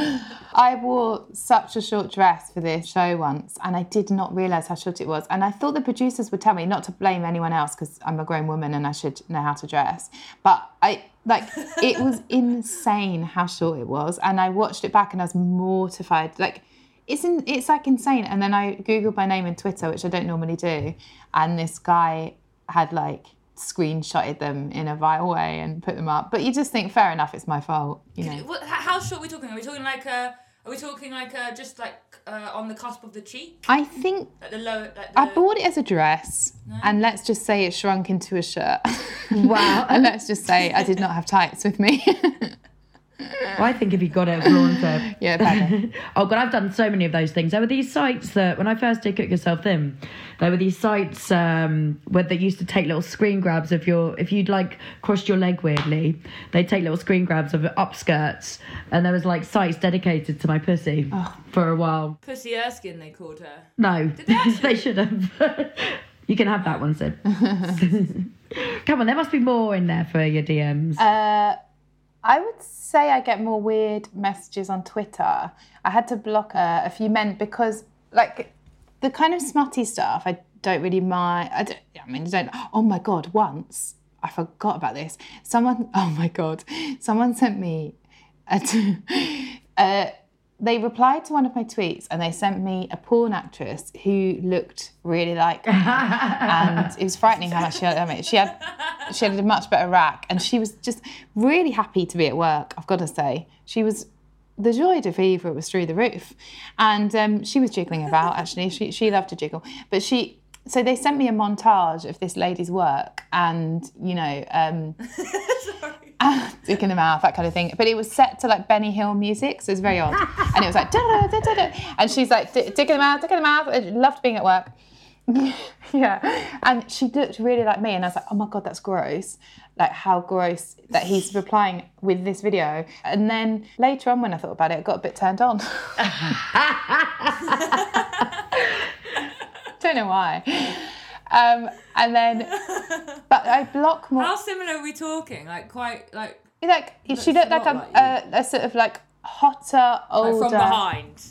I 0.53 0.79
wore 0.81 1.25
such 1.33 1.75
a 1.75 1.81
short 1.81 2.11
dress 2.11 2.51
for 2.51 2.59
this 2.59 2.87
show 2.87 3.17
once, 3.17 3.57
and 3.63 3.75
I 3.75 3.83
did 3.83 4.09
not 4.09 4.33
realise 4.35 4.67
how 4.67 4.75
short 4.75 5.01
it 5.01 5.07
was. 5.07 5.25
And 5.29 5.43
I 5.43 5.51
thought 5.51 5.73
the 5.73 5.81
producers 5.81 6.31
would 6.31 6.41
tell 6.41 6.53
me 6.53 6.65
not 6.65 6.83
to 6.85 6.91
blame 6.91 7.25
anyone 7.25 7.53
else 7.53 7.75
because 7.75 7.99
I'm 8.05 8.19
a 8.19 8.25
grown 8.25 8.47
woman 8.47 8.73
and 8.73 8.85
I 8.85 8.91
should 8.91 9.21
know 9.29 9.41
how 9.41 9.53
to 9.53 9.67
dress. 9.67 10.09
But 10.43 10.69
I 10.81 11.05
like 11.25 11.43
it 11.81 11.99
was 11.99 12.21
insane 12.29 13.23
how 13.23 13.47
short 13.47 13.79
it 13.79 13.87
was, 13.87 14.19
and 14.19 14.39
I 14.39 14.49
watched 14.49 14.83
it 14.83 14.91
back 14.91 15.13
and 15.13 15.21
I 15.21 15.25
was 15.25 15.35
mortified. 15.35 16.37
Like 16.37 16.61
it's 17.07 17.23
in, 17.23 17.43
it's 17.47 17.69
like 17.69 17.87
insane. 17.87 18.25
And 18.25 18.41
then 18.41 18.53
I 18.53 18.75
googled 18.75 19.15
my 19.15 19.25
name 19.25 19.45
in 19.45 19.55
Twitter, 19.55 19.89
which 19.89 20.05
I 20.05 20.09
don't 20.09 20.27
normally 20.27 20.55
do, 20.55 20.93
and 21.33 21.57
this 21.57 21.79
guy 21.79 22.35
had 22.67 22.93
like 22.93 23.25
screenshotted 23.59 24.39
them 24.39 24.71
in 24.71 24.87
a 24.87 24.95
vile 24.95 25.29
way 25.29 25.59
and 25.59 25.83
put 25.83 25.95
them 25.95 26.09
up. 26.09 26.31
But 26.31 26.43
you 26.43 26.53
just 26.53 26.71
think, 26.71 26.91
fair 26.91 27.11
enough, 27.11 27.33
it's 27.33 27.47
my 27.47 27.61
fault, 27.61 28.01
you 28.15 28.25
know. 28.25 28.37
What, 28.43 28.63
how 28.63 28.99
short 28.99 29.19
are 29.19 29.21
we 29.21 29.27
talking? 29.27 29.49
Are 29.49 29.55
we 29.55 29.61
talking 29.61 29.83
like 29.83 30.05
a? 30.05 30.35
are 30.65 30.71
we 30.71 30.77
talking 30.77 31.11
like 31.11 31.33
a, 31.33 31.53
just 31.55 31.79
like 31.79 31.95
uh, 32.27 32.51
on 32.53 32.67
the 32.67 32.75
cusp 32.75 33.03
of 33.03 33.13
the 33.13 33.21
cheek, 33.21 33.63
I 33.67 33.83
think 33.83 34.29
like 34.41 34.51
the 34.51 34.57
lower? 34.57 34.91
Like 34.95 35.13
the, 35.13 35.19
I 35.19 35.33
bought 35.33 35.57
it 35.57 35.65
as 35.65 35.77
a 35.77 35.83
dress, 35.83 36.53
and 36.83 37.01
let's 37.01 37.25
just 37.25 37.43
say 37.43 37.65
it 37.65 37.73
shrunk 37.73 38.09
into 38.09 38.35
a 38.35 38.43
shirt. 38.43 38.79
wow. 39.31 39.85
and 39.89 40.03
let's 40.03 40.27
just 40.27 40.45
say 40.45 40.71
I 40.73 40.83
did 40.83 40.99
not 40.99 41.11
have 41.11 41.25
tights 41.25 41.63
with 41.63 41.79
me. 41.79 42.05
I 43.19 43.73
think 43.73 43.93
if 43.93 44.01
you 44.01 44.07
got 44.07 44.27
it, 44.27 44.43
flaunted. 44.43 45.15
yeah, 45.19 45.37
badly. 45.37 45.91
oh 46.15 46.25
god, 46.25 46.37
I've 46.37 46.51
done 46.51 46.71
so 46.71 46.89
many 46.89 47.05
of 47.05 47.11
those 47.11 47.31
things. 47.31 47.51
There 47.51 47.59
were 47.59 47.67
these 47.67 47.91
sites 47.91 48.31
that 48.31 48.57
when 48.57 48.67
I 48.67 48.75
first 48.75 49.01
did 49.01 49.17
Cook 49.17 49.29
Yourself 49.29 49.63
Thin, 49.63 49.97
there 50.39 50.49
were 50.49 50.57
these 50.57 50.77
sites 50.77 51.31
um, 51.31 51.99
where 52.07 52.23
they 52.23 52.37
used 52.37 52.59
to 52.59 52.65
take 52.65 52.85
little 52.85 53.01
screen 53.01 53.39
grabs 53.41 53.71
of 53.71 53.85
your 53.85 54.17
if 54.19 54.31
you'd 54.31 54.49
like 54.49 54.77
crossed 55.01 55.27
your 55.27 55.37
leg 55.37 55.61
weirdly, 55.61 56.21
they'd 56.51 56.69
take 56.69 56.83
little 56.83 56.97
screen 56.97 57.25
grabs 57.25 57.53
of 57.53 57.61
upskirts, 57.61 58.59
and 58.91 59.05
there 59.05 59.13
was 59.13 59.25
like 59.25 59.43
sites 59.43 59.77
dedicated 59.77 60.39
to 60.41 60.47
my 60.47 60.59
pussy 60.59 61.11
for 61.51 61.69
a 61.69 61.75
while. 61.75 62.17
Pussy 62.21 62.55
Erskine, 62.55 62.99
they 62.99 63.11
called 63.11 63.39
her. 63.39 63.63
No, 63.77 64.07
they 64.07 64.51
they 64.61 64.75
should 64.75 64.97
have. 64.97 65.73
you 66.27 66.35
can 66.35 66.47
have 66.47 66.63
that 66.65 66.79
one, 66.79 66.95
Sid. 66.95 67.19
Come 68.85 69.01
on, 69.01 69.05
there 69.05 69.15
must 69.15 69.31
be 69.31 69.39
more 69.39 69.75
in 69.75 69.87
there 69.87 70.07
for 70.11 70.23
your 70.23 70.43
DMs. 70.43 70.97
Uh, 70.97 71.57
I 72.23 72.39
would 72.39 72.61
say 72.61 73.11
I 73.11 73.21
get 73.21 73.41
more 73.41 73.61
weird 73.61 74.13
messages 74.13 74.69
on 74.69 74.83
Twitter. 74.83 75.51
I 75.85 75.89
had 75.89 76.07
to 76.09 76.15
block 76.15 76.53
uh, 76.53 76.81
a 76.83 76.89
few 76.89 77.09
men 77.09 77.35
because, 77.35 77.85
like, 78.11 78.53
the 79.01 79.09
kind 79.09 79.33
of 79.33 79.41
smutty 79.41 79.85
stuff 79.85 80.23
I 80.25 80.39
don't 80.61 80.81
really 80.81 80.99
mind. 80.99 81.49
I, 81.53 81.63
don't, 81.63 81.79
I 82.05 82.11
mean, 82.11 82.23
I 82.27 82.29
don't. 82.29 82.49
Oh 82.73 82.81
my 82.81 82.99
god! 82.99 83.33
Once 83.33 83.95
I 84.21 84.29
forgot 84.29 84.75
about 84.75 84.95
this. 84.95 85.17
Someone, 85.43 85.89
oh 85.95 86.09
my 86.17 86.27
god, 86.27 86.63
someone 86.99 87.35
sent 87.35 87.59
me 87.59 87.95
a. 88.49 88.61
Uh, 89.79 90.09
they 90.59 90.77
replied 90.77 91.25
to 91.25 91.33
one 91.33 91.45
of 91.45 91.55
my 91.55 91.63
tweets 91.63 92.07
and 92.11 92.21
they 92.21 92.31
sent 92.31 92.61
me 92.61 92.87
a 92.91 92.97
porn 92.97 93.31
actress 93.31 93.91
who 94.03 94.39
looked 94.41 94.91
really 95.03 95.35
like 95.35 95.65
me. 95.65 95.73
and 95.73 96.91
it 96.97 97.03
was 97.03 97.15
frightening 97.15 97.51
how 97.51 97.61
much 97.61 97.79
she 97.79 97.85
had. 97.85 97.97
I 97.97 98.05
mean, 98.05 98.23
she 98.23 98.35
had 98.35 98.57
she 99.13 99.25
had 99.25 99.39
a 99.39 99.43
much 99.43 99.69
better 99.69 99.89
rack 99.89 100.25
and 100.29 100.41
she 100.41 100.59
was 100.59 100.73
just 100.73 101.01
really 101.35 101.71
happy 101.71 102.05
to 102.05 102.17
be 102.17 102.27
at 102.27 102.35
work. 102.35 102.73
I've 102.77 102.87
got 102.87 102.99
to 102.99 103.07
say, 103.07 103.47
she 103.65 103.83
was 103.83 104.07
the 104.59 104.73
joie 104.73 104.99
de 104.99 105.11
vivre 105.11 105.53
was 105.53 105.69
through 105.69 105.85
the 105.85 105.95
roof, 105.95 106.33
and 106.77 107.15
um, 107.15 107.43
she 107.45 107.59
was 107.61 107.71
jiggling 107.71 108.05
about. 108.05 108.37
Actually, 108.37 108.69
she 108.69 108.91
she 108.91 109.09
loved 109.09 109.29
to 109.29 109.35
jiggle, 109.35 109.63
but 109.89 110.03
she. 110.03 110.35
So 110.67 110.83
they 110.83 110.95
sent 110.95 111.17
me 111.17 111.27
a 111.27 111.31
montage 111.31 112.07
of 112.07 112.19
this 112.19 112.35
lady's 112.35 112.69
work, 112.69 113.23
and 113.31 113.89
you 114.03 114.13
know, 114.13 114.45
um, 114.51 114.95
dick 116.65 116.83
in 116.83 116.89
the 116.89 116.95
mouth, 116.95 117.21
that 117.21 117.35
kind 117.35 117.47
of 117.47 117.53
thing. 117.53 117.73
But 117.77 117.87
it 117.87 117.95
was 117.95 118.11
set 118.11 118.39
to 118.39 118.47
like 118.47 118.67
Benny 118.67 118.91
Hill 118.91 119.13
music, 119.13 119.61
so 119.61 119.71
it 119.71 119.73
was 119.73 119.79
very 119.79 119.99
odd. 119.99 120.15
And 120.55 120.65
it 120.65 120.67
was 120.67 120.75
like, 120.75 120.91
da, 120.91 120.99
da, 120.99 121.27
da, 121.27 121.39
da, 121.39 121.53
da. 121.53 121.71
and 121.97 122.11
she's 122.11 122.29
like, 122.29 122.53
"D- 122.53 122.69
dick 122.71 122.89
in 122.89 122.95
the 122.95 122.97
mouth, 122.97 123.21
dick 123.21 123.31
in 123.31 123.37
the 123.37 123.43
mouth. 123.43 123.67
I 123.67 123.79
loved 123.79 124.21
being 124.21 124.35
at 124.35 124.43
work. 124.43 124.71
yeah. 125.93 126.45
And 126.63 126.89
she 126.91 127.05
looked 127.07 127.39
really 127.39 127.63
like 127.63 127.81
me, 127.81 127.91
and 127.91 128.03
I 128.03 128.09
was 128.09 128.15
like, 128.15 128.25
oh 128.31 128.35
my 128.35 128.47
God, 128.49 128.63
that's 128.65 128.79
gross. 128.79 129.37
Like, 129.77 129.91
how 129.91 130.21
gross 130.21 130.75
that 130.89 131.03
he's 131.03 131.33
replying 131.33 131.83
with 132.01 132.25
this 132.25 132.41
video. 132.41 132.85
And 133.03 133.29
then 133.29 133.65
later 133.77 134.09
on, 134.09 134.21
when 134.21 134.33
I 134.33 134.37
thought 134.37 134.51
about 134.51 134.71
it, 134.71 134.79
I 134.79 134.81
got 134.81 134.97
a 134.97 134.99
bit 134.99 135.15
turned 135.15 135.39
on. 135.41 135.59
Don't 139.79 139.95
know 139.95 140.07
why. 140.07 140.43
Um, 141.31 141.69
and 141.95 142.15
then, 142.15 142.39
but 143.29 143.45
I 143.45 143.63
block 143.71 144.11
more. 144.11 144.23
How 144.23 144.35
similar 144.35 144.77
are 144.77 144.83
we 144.83 144.93
talking? 144.93 145.45
Like 145.45 145.69
quite 145.69 146.13
like, 146.13 146.43
like 146.61 146.95
she 147.07 147.33
looked 147.33 147.47
a 147.47 147.57
like 147.57 147.65
a, 147.65 147.89
a, 148.33 148.39
a 148.39 148.43
sort 148.43 148.63
of 148.63 148.75
like 148.75 148.99
hotter, 149.23 150.01
older. 150.11 150.31
like 150.31 150.49
from 150.49 150.51
behind. 150.51 151.25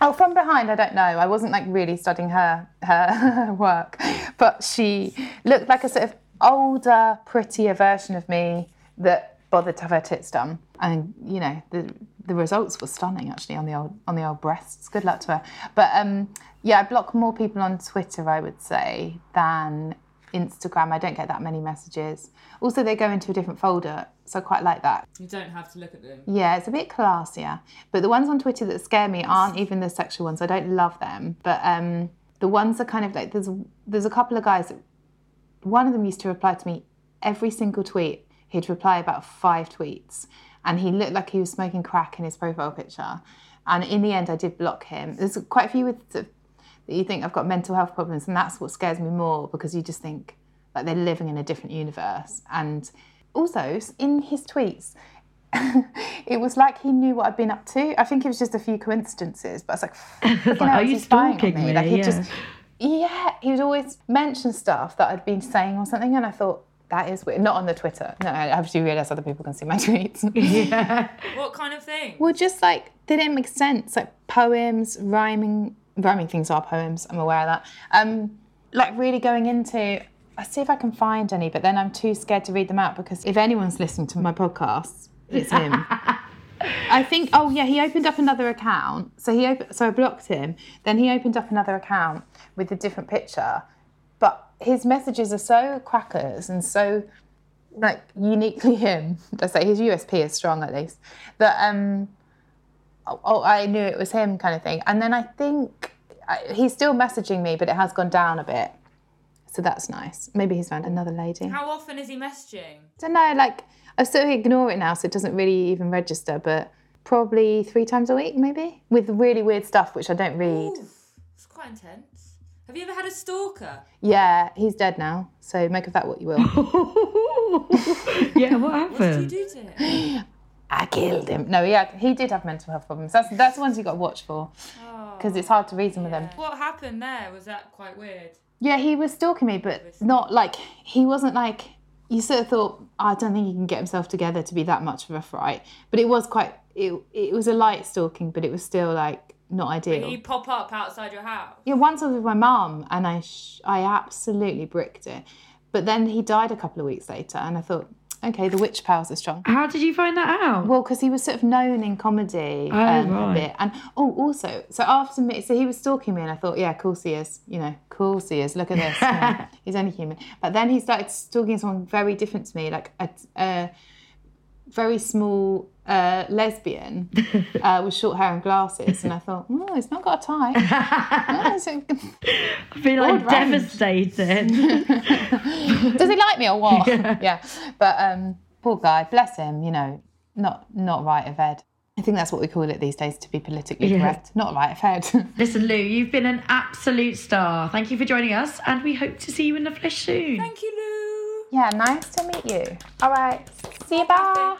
Oh, 0.00 0.12
from 0.12 0.34
behind, 0.34 0.70
I 0.70 0.74
don't 0.74 0.94
know. 0.94 1.02
I 1.02 1.26
wasn't 1.26 1.52
like 1.52 1.64
really 1.66 1.96
studying 1.96 2.30
her 2.30 2.68
her 2.82 3.54
work, 3.58 4.00
but 4.38 4.62
she 4.64 5.14
looked 5.44 5.68
like 5.68 5.84
a 5.84 5.88
sort 5.88 6.04
of 6.04 6.14
older, 6.40 7.18
prettier 7.24 7.74
version 7.74 8.16
of 8.16 8.28
me 8.28 8.68
that 8.98 9.38
bothered 9.50 9.76
to 9.76 9.82
have 9.82 9.90
her 9.92 10.00
tits 10.00 10.30
done. 10.30 10.58
And 10.80 11.14
you 11.24 11.40
know, 11.40 11.62
the 11.70 11.94
the 12.26 12.34
results 12.34 12.80
were 12.80 12.86
stunning 12.86 13.30
actually 13.30 13.56
on 13.56 13.66
the 13.66 13.74
old 13.74 13.98
on 14.06 14.14
the 14.14 14.24
old 14.24 14.40
breasts. 14.40 14.88
Good 14.88 15.04
luck 15.04 15.20
to 15.20 15.38
her. 15.38 15.42
But 15.74 15.90
um, 15.94 16.28
yeah, 16.64 16.80
I 16.80 16.82
block 16.82 17.14
more 17.14 17.32
people 17.34 17.60
on 17.60 17.78
Twitter, 17.78 18.28
I 18.28 18.40
would 18.40 18.60
say, 18.60 19.20
than 19.34 19.94
Instagram. 20.32 20.92
I 20.92 20.98
don't 20.98 21.14
get 21.14 21.28
that 21.28 21.42
many 21.42 21.60
messages. 21.60 22.30
Also, 22.62 22.82
they 22.82 22.96
go 22.96 23.10
into 23.10 23.30
a 23.32 23.34
different 23.34 23.60
folder, 23.60 24.06
so 24.24 24.38
I 24.38 24.42
quite 24.42 24.64
like 24.64 24.82
that. 24.82 25.06
You 25.18 25.28
don't 25.28 25.50
have 25.50 25.70
to 25.74 25.78
look 25.78 25.92
at 25.92 26.02
them. 26.02 26.22
Yeah, 26.26 26.56
it's 26.56 26.66
a 26.66 26.70
bit 26.70 26.88
classier. 26.88 27.60
But 27.92 28.00
the 28.00 28.08
ones 28.08 28.30
on 28.30 28.38
Twitter 28.38 28.64
that 28.64 28.80
scare 28.80 29.08
me 29.08 29.22
aren't 29.24 29.58
even 29.58 29.80
the 29.80 29.90
sexual 29.90 30.24
ones. 30.24 30.40
I 30.40 30.46
don't 30.46 30.70
love 30.70 30.98
them. 31.00 31.36
But 31.42 31.60
um, 31.62 32.08
the 32.40 32.48
ones 32.48 32.80
are 32.80 32.86
kind 32.86 33.04
of 33.04 33.14
like 33.14 33.32
there's 33.32 33.50
there's 33.86 34.06
a 34.06 34.10
couple 34.10 34.38
of 34.38 34.42
guys. 34.42 34.68
That, 34.68 34.78
one 35.60 35.86
of 35.86 35.92
them 35.92 36.06
used 36.06 36.20
to 36.20 36.28
reply 36.28 36.54
to 36.54 36.66
me 36.66 36.84
every 37.22 37.50
single 37.50 37.84
tweet. 37.84 38.26
He'd 38.48 38.70
reply 38.70 38.98
about 38.98 39.22
five 39.22 39.68
tweets, 39.68 40.28
and 40.64 40.80
he 40.80 40.90
looked 40.90 41.12
like 41.12 41.28
he 41.28 41.40
was 41.40 41.50
smoking 41.50 41.82
crack 41.82 42.18
in 42.18 42.24
his 42.24 42.38
profile 42.38 42.72
picture. 42.72 43.20
And 43.66 43.84
in 43.84 44.00
the 44.00 44.12
end, 44.12 44.30
I 44.30 44.36
did 44.36 44.56
block 44.56 44.84
him. 44.84 45.16
There's 45.16 45.36
quite 45.50 45.66
a 45.66 45.68
few 45.68 45.84
with 45.84 46.26
that 46.86 46.94
you 46.94 47.04
think 47.04 47.24
I've 47.24 47.32
got 47.32 47.46
mental 47.46 47.74
health 47.74 47.94
problems, 47.94 48.28
and 48.28 48.36
that's 48.36 48.60
what 48.60 48.70
scares 48.70 48.98
me 48.98 49.10
more 49.10 49.48
because 49.48 49.74
you 49.74 49.82
just 49.82 50.00
think 50.00 50.36
like 50.74 50.84
they're 50.86 50.94
living 50.94 51.28
in 51.28 51.36
a 51.38 51.42
different 51.42 51.70
universe. 51.72 52.42
And 52.52 52.90
also 53.34 53.78
in 53.98 54.22
his 54.22 54.44
tweets, 54.44 54.94
it 56.26 56.40
was 56.40 56.56
like 56.56 56.80
he 56.80 56.90
knew 56.92 57.14
what 57.14 57.26
I'd 57.26 57.36
been 57.36 57.50
up 57.50 57.64
to. 57.66 57.98
I 58.00 58.04
think 58.04 58.24
it 58.24 58.28
was 58.28 58.38
just 58.38 58.54
a 58.54 58.58
few 58.58 58.76
coincidences, 58.78 59.62
but 59.62 59.72
I 59.72 59.74
was 59.74 59.82
like, 59.82 59.94
"Fucking 60.44 60.66
hell, 60.66 60.68
are 60.78 60.82
you 60.82 60.96
he 60.96 60.98
spying 60.98 61.32
on 61.34 61.38
stalking 61.38 61.64
me? 61.64 61.72
Like 61.72 61.86
he 61.86 61.96
Yeah. 61.98 62.02
just, 62.02 62.30
yeah, 62.80 63.34
he 63.40 63.50
would 63.52 63.60
always 63.60 63.98
mention 64.08 64.52
stuff 64.52 64.96
that 64.96 65.10
I'd 65.10 65.24
been 65.24 65.40
saying 65.40 65.76
or 65.78 65.86
something, 65.86 66.16
and 66.16 66.26
I 66.26 66.32
thought 66.32 66.64
that 66.90 67.08
is 67.08 67.24
weird. 67.24 67.40
Not 67.40 67.56
on 67.56 67.66
the 67.66 67.74
Twitter. 67.74 68.14
No, 68.22 68.28
I 68.30 68.48
actually 68.48 68.82
realise 68.82 69.10
other 69.10 69.22
people 69.22 69.44
can 69.44 69.54
see 69.54 69.64
my 69.64 69.76
tweets. 69.86 70.28
yeah. 70.34 71.08
What 71.36 71.52
kind 71.54 71.72
of 71.72 71.82
thing? 71.84 72.16
Well, 72.18 72.32
just 72.34 72.60
like 72.60 72.90
they 73.06 73.16
didn't 73.16 73.34
make 73.36 73.48
sense. 73.48 73.96
Like 73.96 74.12
poems, 74.26 74.98
rhyming, 75.00 75.76
rhyming 75.96 76.28
things 76.28 76.50
are 76.50 76.62
poems. 76.62 77.06
I'm 77.10 77.18
aware 77.18 77.40
of 77.40 77.46
that. 77.46 77.66
Um, 77.92 78.38
like 78.72 78.96
really 78.96 79.18
going 79.18 79.46
into. 79.46 80.02
I 80.36 80.42
see 80.42 80.60
if 80.60 80.68
I 80.68 80.74
can 80.74 80.90
find 80.90 81.32
any, 81.32 81.48
but 81.48 81.62
then 81.62 81.78
I'm 81.78 81.92
too 81.92 82.14
scared 82.14 82.44
to 82.46 82.52
read 82.52 82.66
them 82.68 82.78
out 82.78 82.96
because 82.96 83.24
if 83.24 83.36
anyone's 83.36 83.78
listening 83.78 84.08
to 84.08 84.18
my 84.18 84.32
podcast, 84.32 85.08
it's 85.28 85.50
him. 85.50 85.86
I 86.90 87.02
think. 87.02 87.30
Oh 87.32 87.50
yeah, 87.50 87.66
he 87.66 87.80
opened 87.80 88.06
up 88.06 88.18
another 88.18 88.48
account. 88.48 89.12
So 89.20 89.32
he 89.32 89.46
opened. 89.46 89.74
So 89.74 89.88
I 89.88 89.90
blocked 89.90 90.26
him. 90.26 90.56
Then 90.84 90.98
he 90.98 91.10
opened 91.10 91.36
up 91.36 91.50
another 91.50 91.76
account 91.76 92.24
with 92.56 92.72
a 92.72 92.76
different 92.76 93.08
picture. 93.08 93.62
But 94.18 94.44
his 94.60 94.84
messages 94.84 95.32
are 95.32 95.38
so 95.38 95.80
crackers 95.84 96.48
and 96.48 96.64
so 96.64 97.04
like 97.76 98.02
uniquely 98.18 98.74
him. 98.86 99.18
I 99.40 99.46
say 99.46 99.64
his 99.64 99.80
USP 99.80 100.24
is 100.24 100.32
strong 100.32 100.62
at 100.62 100.74
least. 100.74 100.98
That 101.38 101.56
um, 101.58 102.08
oh, 103.06 103.20
oh, 103.24 103.42
I 103.42 103.66
knew 103.66 103.80
it 103.80 103.98
was 103.98 104.12
him 104.12 104.38
kind 104.38 104.54
of 104.54 104.62
thing. 104.62 104.82
And 104.86 105.00
then 105.00 105.12
I 105.12 105.22
think 105.22 105.92
I, 106.28 106.40
he's 106.52 106.72
still 106.72 106.94
messaging 106.94 107.42
me, 107.42 107.56
but 107.56 107.68
it 107.68 107.76
has 107.76 107.92
gone 107.92 108.10
down 108.10 108.38
a 108.38 108.44
bit. 108.44 108.70
So 109.52 109.62
that's 109.62 109.88
nice. 109.88 110.30
Maybe 110.34 110.56
he's 110.56 110.68
found 110.68 110.84
another 110.84 111.12
lady. 111.12 111.46
How 111.46 111.70
often 111.70 111.98
is 111.98 112.08
he 112.08 112.16
messaging? 112.16 112.78
I 112.78 112.98
don't 112.98 113.12
know, 113.12 113.34
like 113.36 113.62
I 113.96 114.02
sort 114.02 114.24
of 114.24 114.30
ignore 114.30 114.70
it 114.70 114.78
now, 114.78 114.94
so 114.94 115.06
it 115.06 115.12
doesn't 115.12 115.34
really 115.34 115.70
even 115.70 115.90
register. 115.90 116.40
But 116.40 116.72
probably 117.04 117.62
three 117.62 117.84
times 117.84 118.10
a 118.10 118.16
week, 118.16 118.34
maybe, 118.36 118.82
with 118.90 119.08
really 119.08 119.42
weird 119.42 119.64
stuff 119.64 119.94
which 119.94 120.10
I 120.10 120.14
don't 120.14 120.36
read. 120.36 120.72
Oof, 120.72 120.90
it's 121.34 121.46
quite 121.46 121.70
intense. 121.70 122.32
Have 122.66 122.76
you 122.76 122.82
ever 122.82 122.94
had 122.94 123.04
a 123.04 123.10
stalker? 123.10 123.80
Yeah, 124.00 124.48
he's 124.56 124.74
dead 124.74 124.98
now, 124.98 125.30
so 125.40 125.68
make 125.68 125.86
of 125.86 125.92
that 125.92 126.08
what 126.08 126.20
you 126.20 126.28
will. 126.28 126.38
yeah, 128.34 128.56
what 128.56 128.72
happened? 128.72 128.98
What 128.98 128.98
did 128.98 129.22
you 129.22 129.28
do 129.28 129.48
to 129.50 129.58
him? 129.58 130.24
I 130.70 130.86
killed 130.86 131.28
him. 131.28 131.48
No, 131.48 131.64
he 131.64 131.72
had, 131.72 131.88
he 131.98 132.14
did 132.14 132.30
have 132.30 132.44
mental 132.44 132.72
health 132.72 132.86
problems. 132.86 133.12
That's 133.12 133.28
that's 133.36 133.56
the 133.56 133.60
ones 133.60 133.78
you 133.78 133.84
got 133.84 133.92
to 133.92 133.98
watch 133.98 134.22
for 134.22 134.50
because 135.16 135.36
it's 135.36 135.48
hard 135.48 135.68
to 135.68 135.76
reason 135.76 136.02
with 136.02 136.12
them. 136.12 136.28
What 136.36 136.58
happened 136.58 137.00
there? 137.00 137.30
Was 137.32 137.44
that 137.44 137.72
quite 137.72 137.96
weird? 137.96 138.30
Yeah, 138.60 138.78
he 138.78 138.96
was 138.96 139.12
stalking 139.12 139.46
me, 139.46 139.58
but 139.58 140.00
not 140.00 140.32
like 140.32 140.56
he 140.56 141.06
wasn't 141.06 141.34
like. 141.34 141.62
You 142.10 142.20
sort 142.20 142.40
of 142.40 142.48
thought, 142.48 142.78
"Oh, 142.80 142.86
I 142.98 143.14
don't 143.14 143.32
think 143.32 143.46
he 143.46 143.52
can 143.54 143.66
get 143.66 143.78
himself 143.78 144.08
together 144.08 144.42
to 144.42 144.54
be 144.54 144.62
that 144.64 144.82
much 144.82 145.08
of 145.08 145.14
a 145.16 145.22
fright. 145.22 145.62
But 145.90 146.00
it 146.00 146.08
was 146.08 146.26
quite. 146.26 146.54
It 146.74 146.92
it 147.12 147.32
was 147.32 147.46
a 147.46 147.54
light 147.54 147.86
stalking, 147.86 148.30
but 148.30 148.44
it 148.44 148.50
was 148.50 148.62
still 148.64 148.92
like 148.92 149.34
not 149.50 149.68
ideal. 149.68 150.00
Did 150.00 150.08
he 150.08 150.16
pop 150.18 150.48
up 150.48 150.72
outside 150.72 151.12
your 151.12 151.22
house? 151.22 151.54
Yeah, 151.64 151.74
once 151.74 152.02
I 152.02 152.06
was 152.06 152.16
with 152.16 152.24
my 152.24 152.34
mum, 152.34 152.86
and 152.90 153.06
I 153.06 153.20
sh- 153.20 153.60
I 153.64 153.80
absolutely 153.80 154.66
bricked 154.66 155.06
it. 155.06 155.24
But 155.72 155.86
then 155.86 156.06
he 156.06 156.22
died 156.22 156.52
a 156.52 156.56
couple 156.56 156.80
of 156.80 156.86
weeks 156.86 157.08
later, 157.08 157.38
and 157.38 157.58
I 157.58 157.60
thought, 157.60 157.88
okay, 158.28 158.48
the 158.48 158.58
witch 158.58 158.84
powers 158.84 159.10
are 159.10 159.16
strong. 159.16 159.42
How 159.46 159.66
did 159.66 159.82
you 159.82 159.94
find 159.94 160.16
that 160.16 160.40
out? 160.42 160.66
Well, 160.66 160.82
because 160.82 161.00
he 161.00 161.10
was 161.10 161.22
sort 161.22 161.36
of 161.36 161.42
known 161.42 161.82
in 161.82 161.96
comedy 161.96 162.70
Oh, 162.72 162.78
um, 162.78 163.10
right. 163.10 163.30
a 163.30 163.34
bit, 163.34 163.56
and 163.58 163.72
oh, 163.96 164.12
also, 164.16 164.64
so 164.70 164.82
after 164.84 165.20
me, 165.20 165.40
so 165.40 165.54
he 165.54 165.66
was 165.66 165.76
stalking 165.78 166.14
me, 166.14 166.22
and 166.22 166.30
I 166.30 166.36
thought, 166.36 166.58
yeah, 166.58 166.70
of 166.70 166.78
course 166.78 167.02
he 167.02 167.14
is, 167.14 167.40
you 167.46 167.58
know, 167.58 167.68
of 167.68 167.88
course 167.88 168.28
he 168.28 168.40
is. 168.40 168.56
Look 168.56 168.70
at 168.70 168.78
this, 168.78 169.00
you 169.00 169.08
know, 169.08 169.46
he's 169.64 169.76
only 169.76 169.90
human. 169.90 170.16
But 170.42 170.52
then 170.52 170.70
he 170.70 170.80
started 170.80 171.10
stalking 171.10 171.58
someone 171.58 171.86
very 171.86 172.14
different 172.14 172.46
to 172.46 172.56
me, 172.56 172.70
like 172.70 172.90
a, 173.00 173.08
a 173.36 173.70
very 174.68 174.98
small 174.98 175.70
uh, 175.86 176.24
lesbian 176.28 177.10
uh, 177.62 177.82
with 177.84 177.94
short 177.94 178.16
hair 178.16 178.32
and 178.32 178.42
glasses, 178.42 179.04
and 179.04 179.12
I 179.12 179.18
thought, 179.18 179.46
oh, 179.50 179.74
he's 179.74 179.90
not 179.90 180.02
got 180.02 180.22
a 180.22 180.26
tie. 180.26 180.52
Oh, 181.46 181.58
I 182.76 182.80
feel 182.80 183.02
like 183.02 183.28
devastated. 183.28 184.48
Does 185.98 186.10
he 186.10 186.16
like 186.16 186.38
me 186.38 186.48
or 186.48 186.60
what? 186.60 186.86
Yeah. 186.86 187.42
But 187.78 187.96
um, 187.98 188.36
poor 188.62 188.76
guy, 188.76 189.06
bless 189.10 189.36
him. 189.36 189.62
You 189.62 189.70
know, 189.70 190.02
not 190.34 190.66
not 190.74 191.04
right 191.04 191.26
of 191.28 191.38
Ed. 191.38 191.62
I 191.96 192.02
think 192.02 192.16
that's 192.16 192.32
what 192.32 192.40
we 192.40 192.48
call 192.48 192.64
it 192.64 192.80
these 192.80 192.96
days 192.96 193.16
to 193.18 193.30
be 193.30 193.38
politically 193.38 193.86
Yeah. 193.86 194.00
correct. 194.00 194.32
Not 194.34 194.52
right 194.54 194.72
of 194.72 194.78
head. 194.78 195.06
Listen, 195.38 195.66
Lou, 195.66 195.76
you've 195.76 196.10
been 196.10 196.26
an 196.26 196.42
absolute 196.48 197.16
star. 197.16 197.68
Thank 197.70 197.90
you 197.92 197.96
for 197.98 198.04
joining 198.04 198.32
us, 198.32 198.58
and 198.66 198.82
we 198.82 198.94
hope 198.94 199.18
to 199.20 199.30
see 199.30 199.44
you 199.46 199.54
in 199.54 199.62
the 199.64 199.70
flesh 199.70 199.98
soon. 199.98 200.38
Thank 200.38 200.60
you, 200.62 200.72
Lou. 200.76 200.93
Yeah, 201.54 201.70
nice 201.70 202.08
to 202.16 202.24
meet 202.26 202.44
you. 202.44 202.76
All 203.00 203.12
right. 203.12 203.48
See 203.86 203.98
you. 203.98 204.06
Bye. 204.08 204.56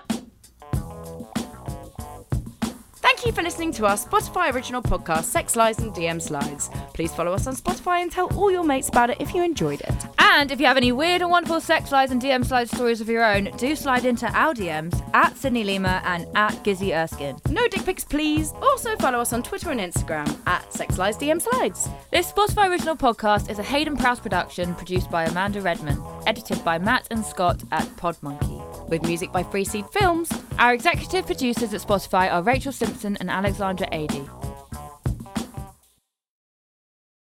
Thank 3.05 3.27
you 3.27 3.33
for 3.33 3.43
listening 3.43 3.71
to 3.73 3.85
our 3.85 3.97
Spotify 3.97 4.51
original 4.51 4.81
podcast, 4.81 5.25
Sex 5.25 5.57
Lies 5.57 5.79
and 5.79 5.93
DM 5.93 6.23
Slides. 6.23 6.71
Please 6.95 7.13
follow 7.13 7.35
us 7.35 7.47
on 7.47 7.55
Spotify 7.55 8.01
and 8.01 8.11
tell 8.11 8.35
all 8.35 8.51
your 8.51 8.65
mates 8.65 8.89
about 8.89 9.11
it 9.11 9.21
if 9.21 9.35
you 9.35 9.45
enjoyed 9.45 9.83
it. 9.83 10.07
And 10.19 10.51
if 10.51 10.59
you 10.59 10.65
have 10.65 10.79
any 10.79 10.91
weird 10.91 11.21
and 11.21 11.31
wonderful 11.31 11.61
sex 11.61 11.93
lies 11.93 12.11
and 12.13 12.21
DM 12.21 12.47
slide 12.47 12.71
stories 12.71 13.03
of 13.03 13.11
your 13.11 13.23
own, 13.23 13.51
do 13.59 13.77
slide 13.77 14.07
into 14.07 14.27
our 14.29 14.55
DMs 14.55 15.07
at 15.13 15.37
Sydney 15.37 15.65
Lima 15.65 16.01
and 16.07 16.27
at 16.35 16.55
Gizzi 16.65 16.97
Erskine. 16.97 17.37
No 17.51 17.69
dick 17.69 17.85
pics, 17.85 18.05
please. 18.05 18.55
Also 18.63 18.97
follow 18.97 19.19
us 19.19 19.35
on 19.35 19.43
Twitter 19.43 19.71
and 19.71 19.81
Instagram 19.81 20.39
at 20.47 20.73
Sex 20.73 20.97
Lies 20.97 21.19
DM 21.19 21.43
Slides. 21.43 21.91
This 22.11 22.33
Spotify 22.33 22.71
original 22.71 22.97
podcast 22.97 23.51
is 23.51 23.59
a 23.59 23.63
Heydon 23.63 23.99
Prowse 23.99 24.21
production 24.21 24.75
produced 24.77 25.11
by 25.11 25.25
Amanda 25.25 25.61
Redman, 25.61 26.03
edited 26.27 26.65
by 26.65 26.79
Matt 26.79 27.07
and 27.11 27.23
Scott 27.23 27.63
at 27.71 27.85
Podmonkey. 27.99 28.74
With 28.89 29.03
music 29.03 29.33
by 29.33 29.43
Free 29.43 29.65
Seed 29.65 29.87
Films. 29.91 30.31
Our 30.59 30.75
executive 30.75 31.27
producers 31.27 31.75
at 31.75 31.81
Spotify 31.81 32.33
are 32.33 32.43
Rachel 32.43 32.73
Simpson 32.73 33.17
and 33.19 33.31
Alexandra 33.31 33.89
Adey. 33.91 34.54